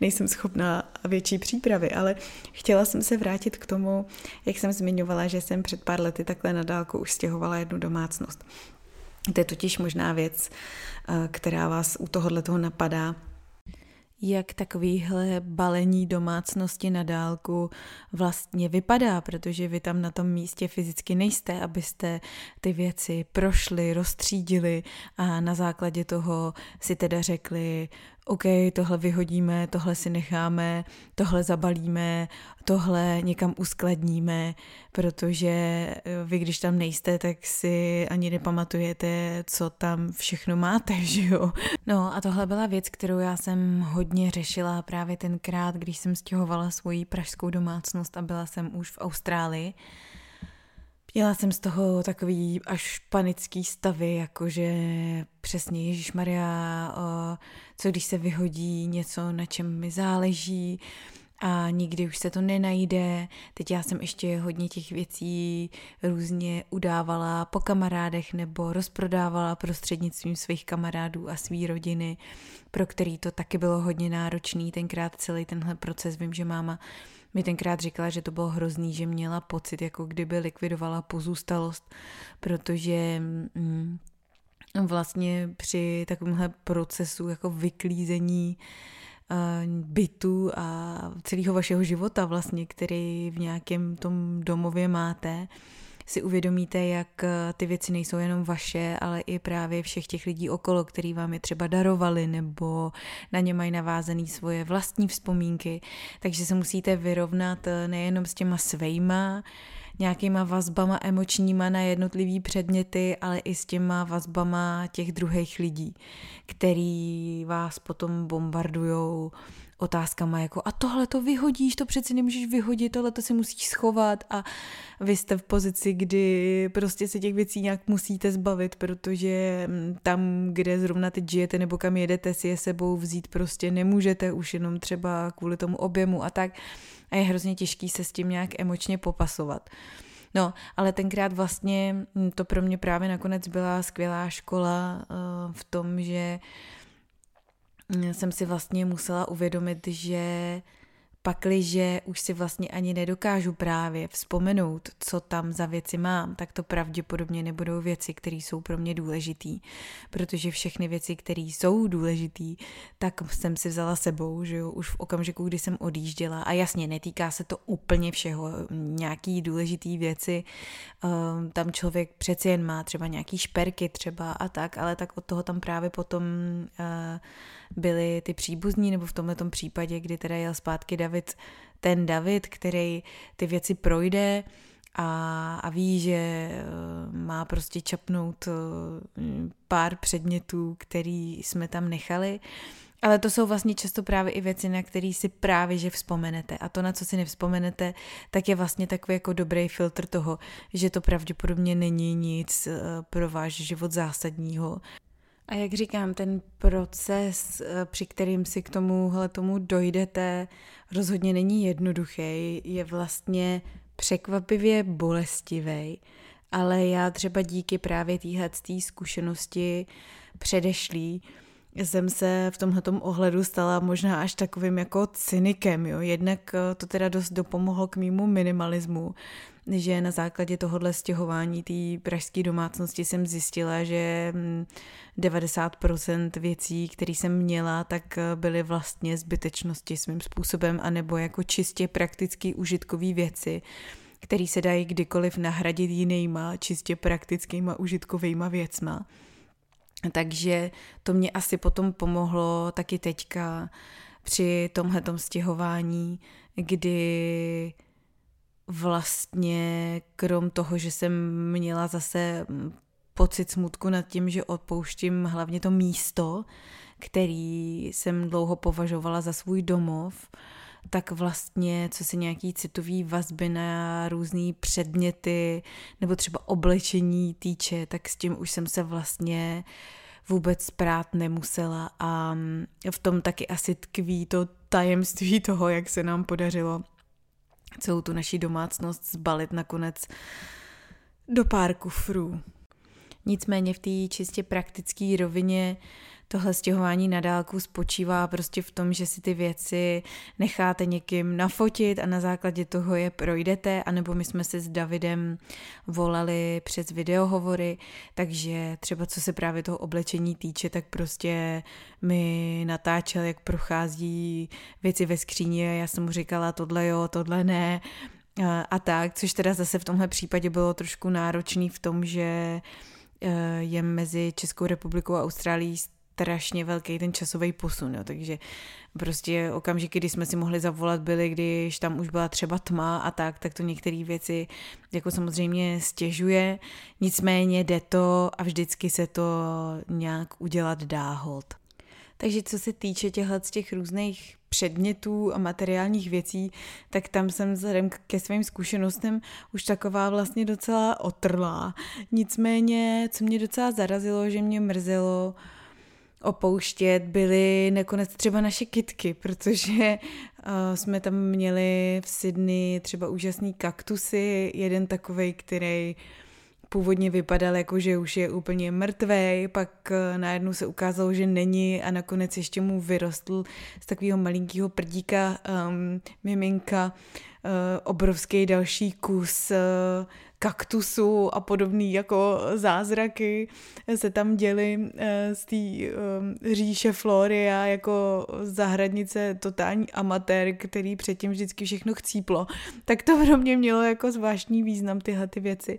nejsem 0.00 0.28
schopná 0.28 0.92
větší 1.08 1.38
přípravy, 1.38 1.90
ale 1.90 2.14
chtěla 2.52 2.84
jsem 2.84 3.02
se 3.02 3.16
vrátit 3.16 3.56
k 3.56 3.66
tomu, 3.66 4.06
jak 4.46 4.58
jsem 4.58 4.72
zmiňovala, 4.72 5.26
že 5.26 5.40
jsem 5.40 5.62
před 5.62 5.84
pár 5.84 6.00
lety 6.00 6.24
takhle 6.24 6.52
na 6.52 6.62
dálku 6.62 6.98
už 6.98 7.12
stěhovala 7.12 7.56
jednu 7.56 7.78
domácnost. 7.78 8.44
To 9.32 9.40
je 9.40 9.44
totiž 9.44 9.78
možná 9.78 10.12
věc, 10.12 10.50
eh, 11.08 11.28
která 11.30 11.68
vás 11.68 11.96
u 12.00 12.06
tohohle 12.08 12.42
toho 12.42 12.58
napadá, 12.58 13.14
jak 14.22 14.54
takovýhle 14.54 15.40
balení 15.40 16.06
domácnosti 16.06 16.90
na 16.90 17.02
dálku 17.02 17.70
vlastně 18.12 18.68
vypadá, 18.68 19.20
protože 19.20 19.68
vy 19.68 19.80
tam 19.80 20.02
na 20.02 20.10
tom 20.10 20.26
místě 20.26 20.68
fyzicky 20.68 21.14
nejste, 21.14 21.60
abyste 21.60 22.20
ty 22.60 22.72
věci 22.72 23.24
prošli, 23.32 23.94
rozstřídili 23.94 24.82
a 25.16 25.40
na 25.40 25.54
základě 25.54 26.04
toho 26.04 26.54
si 26.80 26.96
teda 26.96 27.22
řekli, 27.22 27.88
OK, 28.28 28.42
tohle 28.72 28.98
vyhodíme, 28.98 29.66
tohle 29.66 29.94
si 29.94 30.10
necháme, 30.10 30.84
tohle 31.14 31.42
zabalíme, 31.42 32.28
tohle 32.64 33.18
někam 33.22 33.54
uskladníme, 33.56 34.54
protože 34.92 35.48
eh, 35.48 36.00
vy, 36.24 36.38
když 36.38 36.58
tam 36.58 36.78
nejste, 36.78 37.18
tak 37.18 37.46
si 37.46 38.06
ani 38.10 38.30
nepamatujete, 38.30 39.44
co 39.46 39.70
tam 39.70 40.12
všechno 40.12 40.56
máte, 40.56 40.94
že 41.04 41.22
jo? 41.22 41.52
No 41.86 42.14
a 42.14 42.20
tohle 42.20 42.46
byla 42.46 42.66
věc, 42.66 42.88
kterou 42.88 43.18
já 43.18 43.36
jsem 43.36 43.80
hodně 43.80 44.30
řešila 44.30 44.82
právě 44.82 45.16
tenkrát, 45.16 45.74
když 45.74 45.98
jsem 45.98 46.16
stěhovala 46.16 46.70
svoji 46.70 47.04
pražskou 47.04 47.50
domácnost 47.50 48.16
a 48.16 48.22
byla 48.22 48.46
jsem 48.46 48.76
už 48.76 48.90
v 48.90 48.98
Austrálii. 49.00 49.74
Měla 51.14 51.34
jsem 51.34 51.52
z 51.52 51.58
toho 51.58 52.02
takový 52.02 52.60
až 52.66 52.98
panický 52.98 53.64
stavy, 53.64 54.14
jakože 54.14 54.74
přesně 55.40 55.88
Ježíš 55.88 56.12
Maria, 56.12 56.94
co 57.78 57.90
když 57.90 58.04
se 58.04 58.18
vyhodí 58.18 58.86
něco, 58.86 59.32
na 59.32 59.46
čem 59.46 59.78
mi 59.80 59.90
záleží 59.90 60.80
a 61.38 61.70
nikdy 61.70 62.06
už 62.06 62.18
se 62.18 62.30
to 62.30 62.40
nenajde. 62.40 63.28
Teď 63.54 63.70
já 63.70 63.82
jsem 63.82 64.00
ještě 64.00 64.40
hodně 64.40 64.68
těch 64.68 64.92
věcí 64.92 65.70
různě 66.02 66.64
udávala 66.70 67.44
po 67.44 67.60
kamarádech 67.60 68.34
nebo 68.34 68.72
rozprodávala 68.72 69.56
prostřednictvím 69.56 70.36
svých 70.36 70.64
kamarádů 70.64 71.30
a 71.30 71.36
své 71.36 71.66
rodiny, 71.66 72.16
pro 72.70 72.86
který 72.86 73.18
to 73.18 73.30
taky 73.30 73.58
bylo 73.58 73.80
hodně 73.80 74.10
náročný. 74.10 74.72
Tenkrát 74.72 75.14
celý 75.16 75.44
tenhle 75.44 75.74
proces, 75.74 76.18
vím, 76.18 76.32
že 76.32 76.44
máma 76.44 76.78
mi 77.36 77.42
tenkrát 77.42 77.80
říkala, 77.80 78.10
že 78.10 78.22
to 78.22 78.30
bylo 78.30 78.48
hrozný, 78.48 78.92
že 78.92 79.06
měla 79.06 79.40
pocit, 79.40 79.82
jako 79.82 80.04
kdyby 80.04 80.38
likvidovala 80.38 81.02
pozůstalost, 81.02 81.94
protože 82.40 83.20
mm, 83.54 83.98
vlastně 84.86 85.50
při 85.56 86.04
takovémhle 86.08 86.48
procesu 86.48 87.28
jako 87.28 87.50
vyklízení 87.50 88.56
uh, 89.30 89.36
bytu 89.68 90.50
a 90.56 90.98
celého 91.22 91.54
vašeho 91.54 91.84
života 91.84 92.24
vlastně, 92.24 92.66
který 92.66 93.30
v 93.30 93.38
nějakém 93.38 93.96
tom 93.96 94.40
domově 94.40 94.88
máte, 94.88 95.48
si 96.06 96.22
uvědomíte, 96.22 96.84
jak 96.84 97.24
eh, 97.24 97.52
ty 97.56 97.66
věci 97.66 97.92
nejsou 97.92 98.16
jenom 98.16 98.44
vaše, 98.44 98.98
ale 99.00 99.20
i 99.20 99.38
právě 99.38 99.82
všech 99.82 100.06
těch 100.06 100.26
lidí 100.26 100.50
okolo, 100.50 100.84
který 100.84 101.14
vám 101.14 101.32
je 101.32 101.40
třeba 101.40 101.66
darovali 101.66 102.26
nebo 102.26 102.92
na 103.32 103.40
ně 103.40 103.54
mají 103.54 103.70
navázané 103.70 104.26
svoje 104.26 104.64
vlastní 104.64 105.08
vzpomínky. 105.08 105.80
Takže 106.20 106.46
se 106.46 106.54
musíte 106.54 106.96
vyrovnat 106.96 107.66
eh, 107.66 107.88
nejenom 107.88 108.26
s 108.26 108.34
těma 108.34 108.56
svejma, 108.58 109.42
nějakýma 109.98 110.44
vazbama 110.44 110.98
emočníma 111.02 111.70
na 111.70 111.80
jednotlivý 111.80 112.40
předměty, 112.40 113.16
ale 113.20 113.38
i 113.38 113.54
s 113.54 113.66
těma 113.66 114.04
vazbama 114.04 114.86
těch 114.92 115.12
druhých 115.12 115.58
lidí, 115.58 115.94
který 116.46 117.44
vás 117.44 117.78
potom 117.78 118.26
bombardujou 118.26 119.30
otázkama 119.78 120.40
jako 120.40 120.62
a 120.64 120.72
tohle 120.72 121.06
to 121.06 121.22
vyhodíš, 121.22 121.76
to 121.76 121.86
přeci 121.86 122.14
nemůžeš 122.14 122.46
vyhodit, 122.46 122.92
tohle 122.92 123.10
to 123.10 123.22
si 123.22 123.34
musíš 123.34 123.68
schovat 123.68 124.24
a 124.30 124.44
vy 125.00 125.16
jste 125.16 125.36
v 125.36 125.42
pozici, 125.42 125.92
kdy 125.92 126.68
prostě 126.74 127.08
se 127.08 127.18
těch 127.18 127.34
věcí 127.34 127.60
nějak 127.60 127.88
musíte 127.88 128.32
zbavit, 128.32 128.76
protože 128.76 129.66
mm, 129.70 129.96
tam, 130.02 130.20
kde 130.52 130.78
zrovna 130.78 131.10
teď 131.10 131.30
žijete 131.30 131.58
nebo 131.58 131.78
kam 131.78 131.96
jedete, 131.96 132.34
si 132.34 132.48
je 132.48 132.56
sebou 132.56 132.96
vzít 132.96 133.28
prostě 133.28 133.70
nemůžete, 133.70 134.32
už 134.32 134.54
jenom 134.54 134.80
třeba 134.80 135.30
kvůli 135.30 135.56
tomu 135.56 135.76
objemu 135.76 136.24
a 136.24 136.30
tak 136.30 136.52
a 137.10 137.16
je 137.16 137.22
hrozně 137.22 137.54
těžký 137.54 137.88
se 137.88 138.04
s 138.04 138.12
tím 138.12 138.28
nějak 138.28 138.60
emočně 138.60 138.98
popasovat. 138.98 139.70
No, 140.34 140.54
ale 140.76 140.92
tenkrát 140.92 141.32
vlastně 141.32 141.96
mm, 142.14 142.30
to 142.30 142.44
pro 142.44 142.62
mě 142.62 142.78
právě 142.78 143.08
nakonec 143.08 143.48
byla 143.48 143.82
skvělá 143.82 144.30
škola 144.30 145.04
uh, 145.10 145.52
v 145.52 145.64
tom, 145.64 146.02
že 146.02 146.38
jsem 148.12 148.32
si 148.32 148.46
vlastně 148.46 148.84
musela 148.84 149.28
uvědomit, 149.28 149.86
že 149.86 150.62
pakliže 151.26 152.00
už 152.04 152.20
si 152.20 152.32
vlastně 152.32 152.68
ani 152.68 152.94
nedokážu 152.94 153.52
právě 153.52 154.08
vzpomenout, 154.08 154.88
co 154.98 155.20
tam 155.20 155.52
za 155.52 155.66
věci 155.66 155.98
mám, 155.98 156.34
tak 156.34 156.52
to 156.52 156.62
pravděpodobně 156.62 157.42
nebudou 157.42 157.80
věci, 157.80 158.14
které 158.14 158.36
jsou 158.36 158.60
pro 158.60 158.78
mě 158.78 158.94
důležitý, 158.94 159.60
protože 160.10 160.50
všechny 160.50 160.88
věci, 160.88 161.16
které 161.16 161.42
jsou 161.42 161.86
důležitý, 161.86 162.56
tak 162.98 163.20
jsem 163.32 163.56
si 163.56 163.68
vzala 163.68 163.96
sebou, 163.96 164.44
že 164.44 164.56
jo, 164.56 164.70
už 164.70 164.90
v 164.90 164.96
okamžiku, 164.98 165.44
kdy 165.44 165.58
jsem 165.58 165.76
odjížděla. 165.80 166.42
A 166.42 166.52
jasně, 166.52 166.86
netýká 166.86 167.30
se 167.30 167.44
to 167.44 167.58
úplně 167.66 168.12
všeho, 168.12 168.50
nějaký 168.70 169.42
důležitý 169.42 169.98
věci, 169.98 170.44
um, 171.04 171.50
tam 171.50 171.72
člověk 171.72 172.10
přeci 172.18 172.48
jen 172.48 172.64
má 172.64 172.84
třeba 172.84 173.06
nějaký 173.06 173.38
šperky 173.38 173.88
třeba 173.88 174.32
a 174.32 174.48
tak, 174.48 174.78
ale 174.78 174.96
tak 174.96 175.16
od 175.16 175.24
toho 175.24 175.42
tam 175.42 175.60
právě 175.60 175.90
potom 175.90 176.22
uh, 176.78 177.18
byli 177.76 178.22
ty 178.24 178.34
příbuzní, 178.34 178.90
nebo 178.90 179.06
v 179.06 179.12
tomto 179.12 179.50
případě, 179.50 180.00
kdy 180.00 180.18
teda 180.18 180.34
jel 180.34 180.54
zpátky 180.54 180.96
David, 180.96 181.34
ten 181.80 182.06
David, 182.06 182.46
který 182.46 183.02
ty 183.36 183.46
věci 183.46 183.74
projde 183.74 184.44
a, 184.94 185.60
a 185.62 185.70
ví, 185.70 186.00
že 186.00 186.12
eh, 186.12 186.64
má 187.12 187.44
prostě 187.44 187.80
čapnout 187.80 188.48
eh, 188.48 188.52
pár 189.68 189.96
předmětů, 189.96 190.76
který 190.78 191.42
jsme 191.42 191.68
tam 191.68 191.88
nechali. 191.88 192.40
Ale 193.02 193.18
to 193.18 193.30
jsou 193.30 193.46
vlastně 193.46 193.74
často 193.74 194.02
právě 194.02 194.32
i 194.32 194.40
věci, 194.40 194.68
na 194.68 194.82
které 194.82 195.12
si 195.12 195.28
právě 195.28 195.78
že 195.78 195.90
vzpomenete. 195.90 196.58
A 196.58 196.68
to, 196.68 196.82
na 196.82 196.92
co 196.92 197.04
si 197.04 197.16
nevzpomenete, 197.16 197.94
tak 198.30 198.48
je 198.48 198.54
vlastně 198.54 198.86
takový 198.86 199.14
jako 199.14 199.32
dobrý 199.32 199.68
filtr 199.68 200.06
toho, 200.06 200.38
že 200.74 200.90
to 200.90 201.00
pravděpodobně 201.00 201.74
není 201.74 202.14
nic 202.14 202.66
eh, 202.66 202.80
pro 203.10 203.30
váš 203.30 203.54
život 203.54 203.92
zásadního. 203.92 204.80
A 205.48 205.54
jak 205.54 205.74
říkám, 205.74 206.14
ten 206.14 206.42
proces, 206.58 207.60
eh, 207.60 207.84
při 207.84 208.06
kterým 208.06 208.44
si 208.44 208.62
k 208.62 208.70
tomuhle 208.70 209.28
tomu 209.28 209.58
dojdete, 209.58 210.48
rozhodně 210.94 211.32
není 211.32 211.64
jednoduchý, 211.64 212.62
je 212.64 212.84
vlastně 212.84 213.62
překvapivě 213.96 214.82
bolestivý, 214.82 216.00
ale 216.52 216.86
já 216.86 217.10
třeba 217.10 217.42
díky 217.42 217.78
právě 217.78 218.18
téhle 218.18 218.50
zkušenosti 218.80 219.86
předešlý, 220.38 221.22
jsem 221.84 222.08
se 222.08 222.50
v 222.54 222.58
tomhle 222.58 222.82
ohledu 223.00 223.44
stala 223.44 223.80
možná 223.80 224.20
až 224.20 224.34
takovým 224.34 224.78
jako 224.78 225.06
cynikem, 225.06 225.86
jo. 225.86 226.00
Jednak 226.00 226.54
eh, 226.54 226.74
to 226.74 226.86
teda 226.86 227.08
dost 227.08 227.32
dopomohlo 227.32 227.86
k 227.86 227.96
mýmu 227.96 228.26
minimalismu, 228.26 229.14
že 229.66 230.00
na 230.00 230.10
základě 230.10 230.56
tohohle 230.56 230.92
stěhování 230.92 231.62
té 231.62 232.02
pražské 232.02 232.42
domácnosti 232.42 233.04
jsem 233.04 233.26
zjistila, 233.26 233.84
že 233.84 234.32
90% 235.18 236.30
hm, 236.36 236.40
věcí, 236.40 236.88
které 236.88 237.12
jsem 237.12 237.38
měla, 237.38 237.84
tak 237.84 238.18
eh, 238.18 238.36
byly 238.36 238.62
vlastně 238.62 239.16
zbytečnosti 239.16 239.96
svým 239.96 240.20
způsobem, 240.20 240.80
anebo 240.82 241.16
jako 241.16 241.42
čistě 241.42 241.88
praktický 241.88 242.54
užitkový 242.54 243.14
věci, 243.14 243.62
které 244.20 244.46
se 244.46 244.62
dají 244.62 244.84
kdykoliv 244.84 245.36
nahradit 245.36 245.90
jinýma, 245.90 246.56
čistě 246.56 246.96
praktickýma 246.96 247.78
užitkovýma 247.78 248.48
věcma. 248.48 249.06
Takže 250.12 250.70
to 251.02 251.14
mě 251.14 251.30
asi 251.30 251.56
potom 251.56 251.92
pomohlo 251.92 252.72
taky 252.72 252.98
teďka 252.98 253.70
při 254.22 254.70
tomhletom 254.72 255.18
stěhování, 255.18 256.20
kdy 256.54 257.74
vlastně 258.66 260.00
krom 260.16 260.50
toho, 260.50 260.78
že 260.78 260.90
jsem 260.90 261.12
měla 261.52 261.86
zase 261.86 262.46
pocit 263.14 263.50
smutku 263.50 263.90
nad 263.90 264.02
tím, 264.02 264.30
že 264.30 264.44
odpouštím 264.44 265.24
hlavně 265.24 265.60
to 265.60 265.70
místo, 265.70 266.44
který 266.98 267.86
jsem 267.86 268.30
dlouho 268.30 268.56
považovala 268.56 269.20
za 269.20 269.32
svůj 269.32 269.62
domov, 269.62 270.28
tak 270.90 271.10
vlastně, 271.10 271.88
co 271.92 272.04
se 272.04 272.16
nějaký 272.16 272.54
citový 272.54 273.04
vazby 273.04 273.48
na 273.48 274.08
různé 274.08 274.52
předměty 274.60 275.62
nebo 276.00 276.16
třeba 276.16 276.48
oblečení 276.48 277.34
týče, 277.34 277.86
tak 277.86 278.08
s 278.08 278.16
tím 278.16 278.40
už 278.40 278.50
jsem 278.50 278.66
se 278.66 278.82
vlastně 278.82 279.64
vůbec 280.28 280.70
prát 280.70 281.14
nemusela 281.14 281.90
a 282.00 282.36
v 282.90 282.98
tom 282.98 283.22
taky 283.22 283.48
asi 283.48 283.74
tkví 283.74 284.26
to 284.26 284.48
tajemství 284.68 285.40
toho, 285.46 285.68
jak 285.68 285.88
se 285.88 286.02
nám 286.02 286.24
podařilo 286.24 286.82
celou 287.80 288.02
tu 288.02 288.12
naší 288.12 288.38
domácnost 288.38 289.12
zbalit 289.12 289.52
nakonec 289.52 290.06
do 291.28 291.44
pár 291.44 291.74
kufrů. 291.74 292.40
Nicméně 293.26 293.74
v 293.74 293.78
té 293.78 294.08
čistě 294.14 294.42
praktické 294.42 295.16
rovině 295.18 295.76
tohle 296.28 296.54
stěhování 296.54 297.08
na 297.08 297.20
dálku 297.20 297.60
spočívá 297.60 298.26
prostě 298.26 298.62
v 298.62 298.70
tom, 298.70 298.92
že 298.92 299.06
si 299.06 299.20
ty 299.20 299.34
věci 299.34 300.02
necháte 300.38 300.86
někým 300.86 301.36
nafotit 301.36 301.98
a 301.98 302.06
na 302.06 302.20
základě 302.20 302.64
toho 302.64 302.94
je 302.94 303.10
projdete, 303.10 303.82
anebo 303.82 304.14
my 304.14 304.24
jsme 304.24 304.44
se 304.44 304.60
s 304.60 304.68
Davidem 304.68 305.38
volali 305.86 306.60
přes 306.64 306.90
videohovory, 306.90 307.78
takže 308.14 308.76
třeba 308.80 309.06
co 309.06 309.20
se 309.20 309.32
právě 309.32 309.62
toho 309.62 309.78
oblečení 309.78 310.34
týče, 310.34 310.70
tak 310.70 310.84
prostě 310.90 311.62
mi 312.02 312.64
natáčel, 312.66 313.22
jak 313.22 313.40
prochází 313.40 314.48
věci 314.82 315.06
ve 315.06 315.16
skříni 315.16 315.68
a 315.68 315.72
já 315.72 315.86
jsem 315.86 316.04
mu 316.04 316.10
říkala 316.10 316.52
tohle 316.52 316.86
jo, 316.86 317.08
tohle 317.08 317.44
ne, 317.44 317.80
a 318.70 318.78
tak, 318.78 319.14
což 319.14 319.32
teda 319.32 319.54
zase 319.54 319.78
v 319.78 319.84
tomhle 319.84 320.08
případě 320.08 320.50
bylo 320.50 320.74
trošku 320.74 321.10
náročný 321.10 321.68
v 321.68 321.78
tom, 321.78 322.04
že 322.04 322.60
eh, 323.20 323.58
je 323.60 323.82
mezi 323.82 324.32
Českou 324.36 324.66
republikou 324.66 325.14
a 325.14 325.22
Austrálií 325.22 325.76
strašně 326.16 326.64
velký 326.64 326.98
ten 326.98 327.12
časový 327.12 327.52
posun, 327.52 327.94
jo. 327.94 328.04
takže 328.04 328.38
prostě 328.98 329.52
okamžiky, 329.52 329.98
kdy 329.98 330.08
jsme 330.08 330.26
si 330.26 330.36
mohli 330.36 330.60
zavolat, 330.60 331.00
byly, 331.00 331.28
když 331.28 331.78
tam 331.78 331.98
už 331.98 332.08
byla 332.08 332.28
třeba 332.28 332.58
tma 332.58 332.98
a 332.98 333.10
tak, 333.10 333.38
tak 333.38 333.54
to 333.54 333.62
některé 333.62 334.04
věci 334.04 334.46
jako 334.92 335.10
samozřejmě 335.10 335.80
stěžuje, 335.80 336.58
nicméně 337.00 337.60
jde 337.64 337.80
to 337.80 338.30
a 338.38 338.42
vždycky 338.42 338.90
se 338.90 339.06
to 339.06 339.22
nějak 339.88 340.34
udělat 340.38 340.84
dá 340.84 341.12
hold. 341.12 341.54
Takže 342.16 342.42
co 342.42 342.58
se 342.58 342.72
týče 342.72 343.10
těchhle 343.10 343.40
z 343.44 343.50
těch 343.50 343.72
různých 343.72 344.36
předmětů 344.48 345.34
a 345.34 345.38
materiálních 345.38 346.10
věcí, 346.10 346.50
tak 346.90 347.08
tam 347.08 347.30
jsem 347.30 347.52
vzhledem 347.52 347.90
ke 348.06 348.20
svým 348.20 348.44
zkušenostem 348.44 349.20
už 349.54 349.64
taková 349.64 350.10
vlastně 350.10 350.44
docela 350.44 351.00
otrlá. 351.00 351.74
Nicméně, 352.12 353.08
co 353.12 353.24
mě 353.24 353.38
docela 353.38 353.72
zarazilo, 353.72 354.30
že 354.30 354.42
mě 354.42 354.60
mrzelo, 354.60 355.34
opouštět, 356.22 357.02
byly 357.02 357.70
nakonec 357.70 358.16
třeba 358.16 358.40
naše 358.40 358.64
kitky, 358.64 359.14
protože 359.14 359.98
uh, 360.46 360.74
jsme 360.74 361.00
tam 361.00 361.14
měli 361.14 362.00
v 362.04 362.08
Sydney 362.08 362.80
třeba 362.80 363.08
úžasný 363.08 363.54
kaktusy, 363.54 364.52
jeden 364.54 364.86
takový, 364.86 365.32
který 365.32 365.96
původně 366.68 367.10
vypadal 367.10 367.56
jako, 367.56 367.78
že 367.78 367.98
už 367.98 368.16
je 368.16 368.30
úplně 368.30 368.70
mrtvý, 368.70 369.48
pak 369.48 369.70
uh, 369.90 370.18
najednou 370.18 370.52
se 370.52 370.66
ukázalo, 370.66 371.14
že 371.14 371.26
není 371.26 371.82
a 371.82 371.90
nakonec 371.90 372.36
ještě 372.36 372.60
mu 372.60 372.80
vyrostl 372.80 373.44
z 373.80 373.86
takového 373.86 374.18
malinkého 374.18 374.68
prdíka 374.68 375.38
um, 375.68 376.00
miminka. 376.24 376.86
uh, 376.86 377.26
obrovský 377.84 378.46
další 378.46 378.92
kus 378.92 379.50
uh, 379.50 380.06
kaktusů 380.38 381.34
a 381.34 381.40
podobný 381.40 381.92
jako 381.92 382.40
zázraky 382.54 383.48
se 383.96 384.10
tam 384.10 384.36
děly 384.36 384.78
eh, 384.96 385.34
z 385.34 385.44
té 385.44 385.56
eh, 385.56 386.54
říše 386.54 386.92
Floria 386.92 387.66
jako 387.66 388.26
zahradnice 388.42 389.34
totální 389.34 389.92
amatér, 389.92 390.56
který 390.56 390.96
předtím 390.96 391.30
vždycky 391.30 391.64
všechno 391.64 391.94
chcíplo. 391.94 392.46
Tak 392.84 393.02
to 393.02 393.24
pro 393.26 393.36
mě 393.36 393.56
mělo 393.56 393.82
jako 393.82 394.12
zvláštní 394.12 394.62
význam 394.62 395.00
tyhle 395.00 395.26
ty 395.26 395.40
věci. 395.40 395.78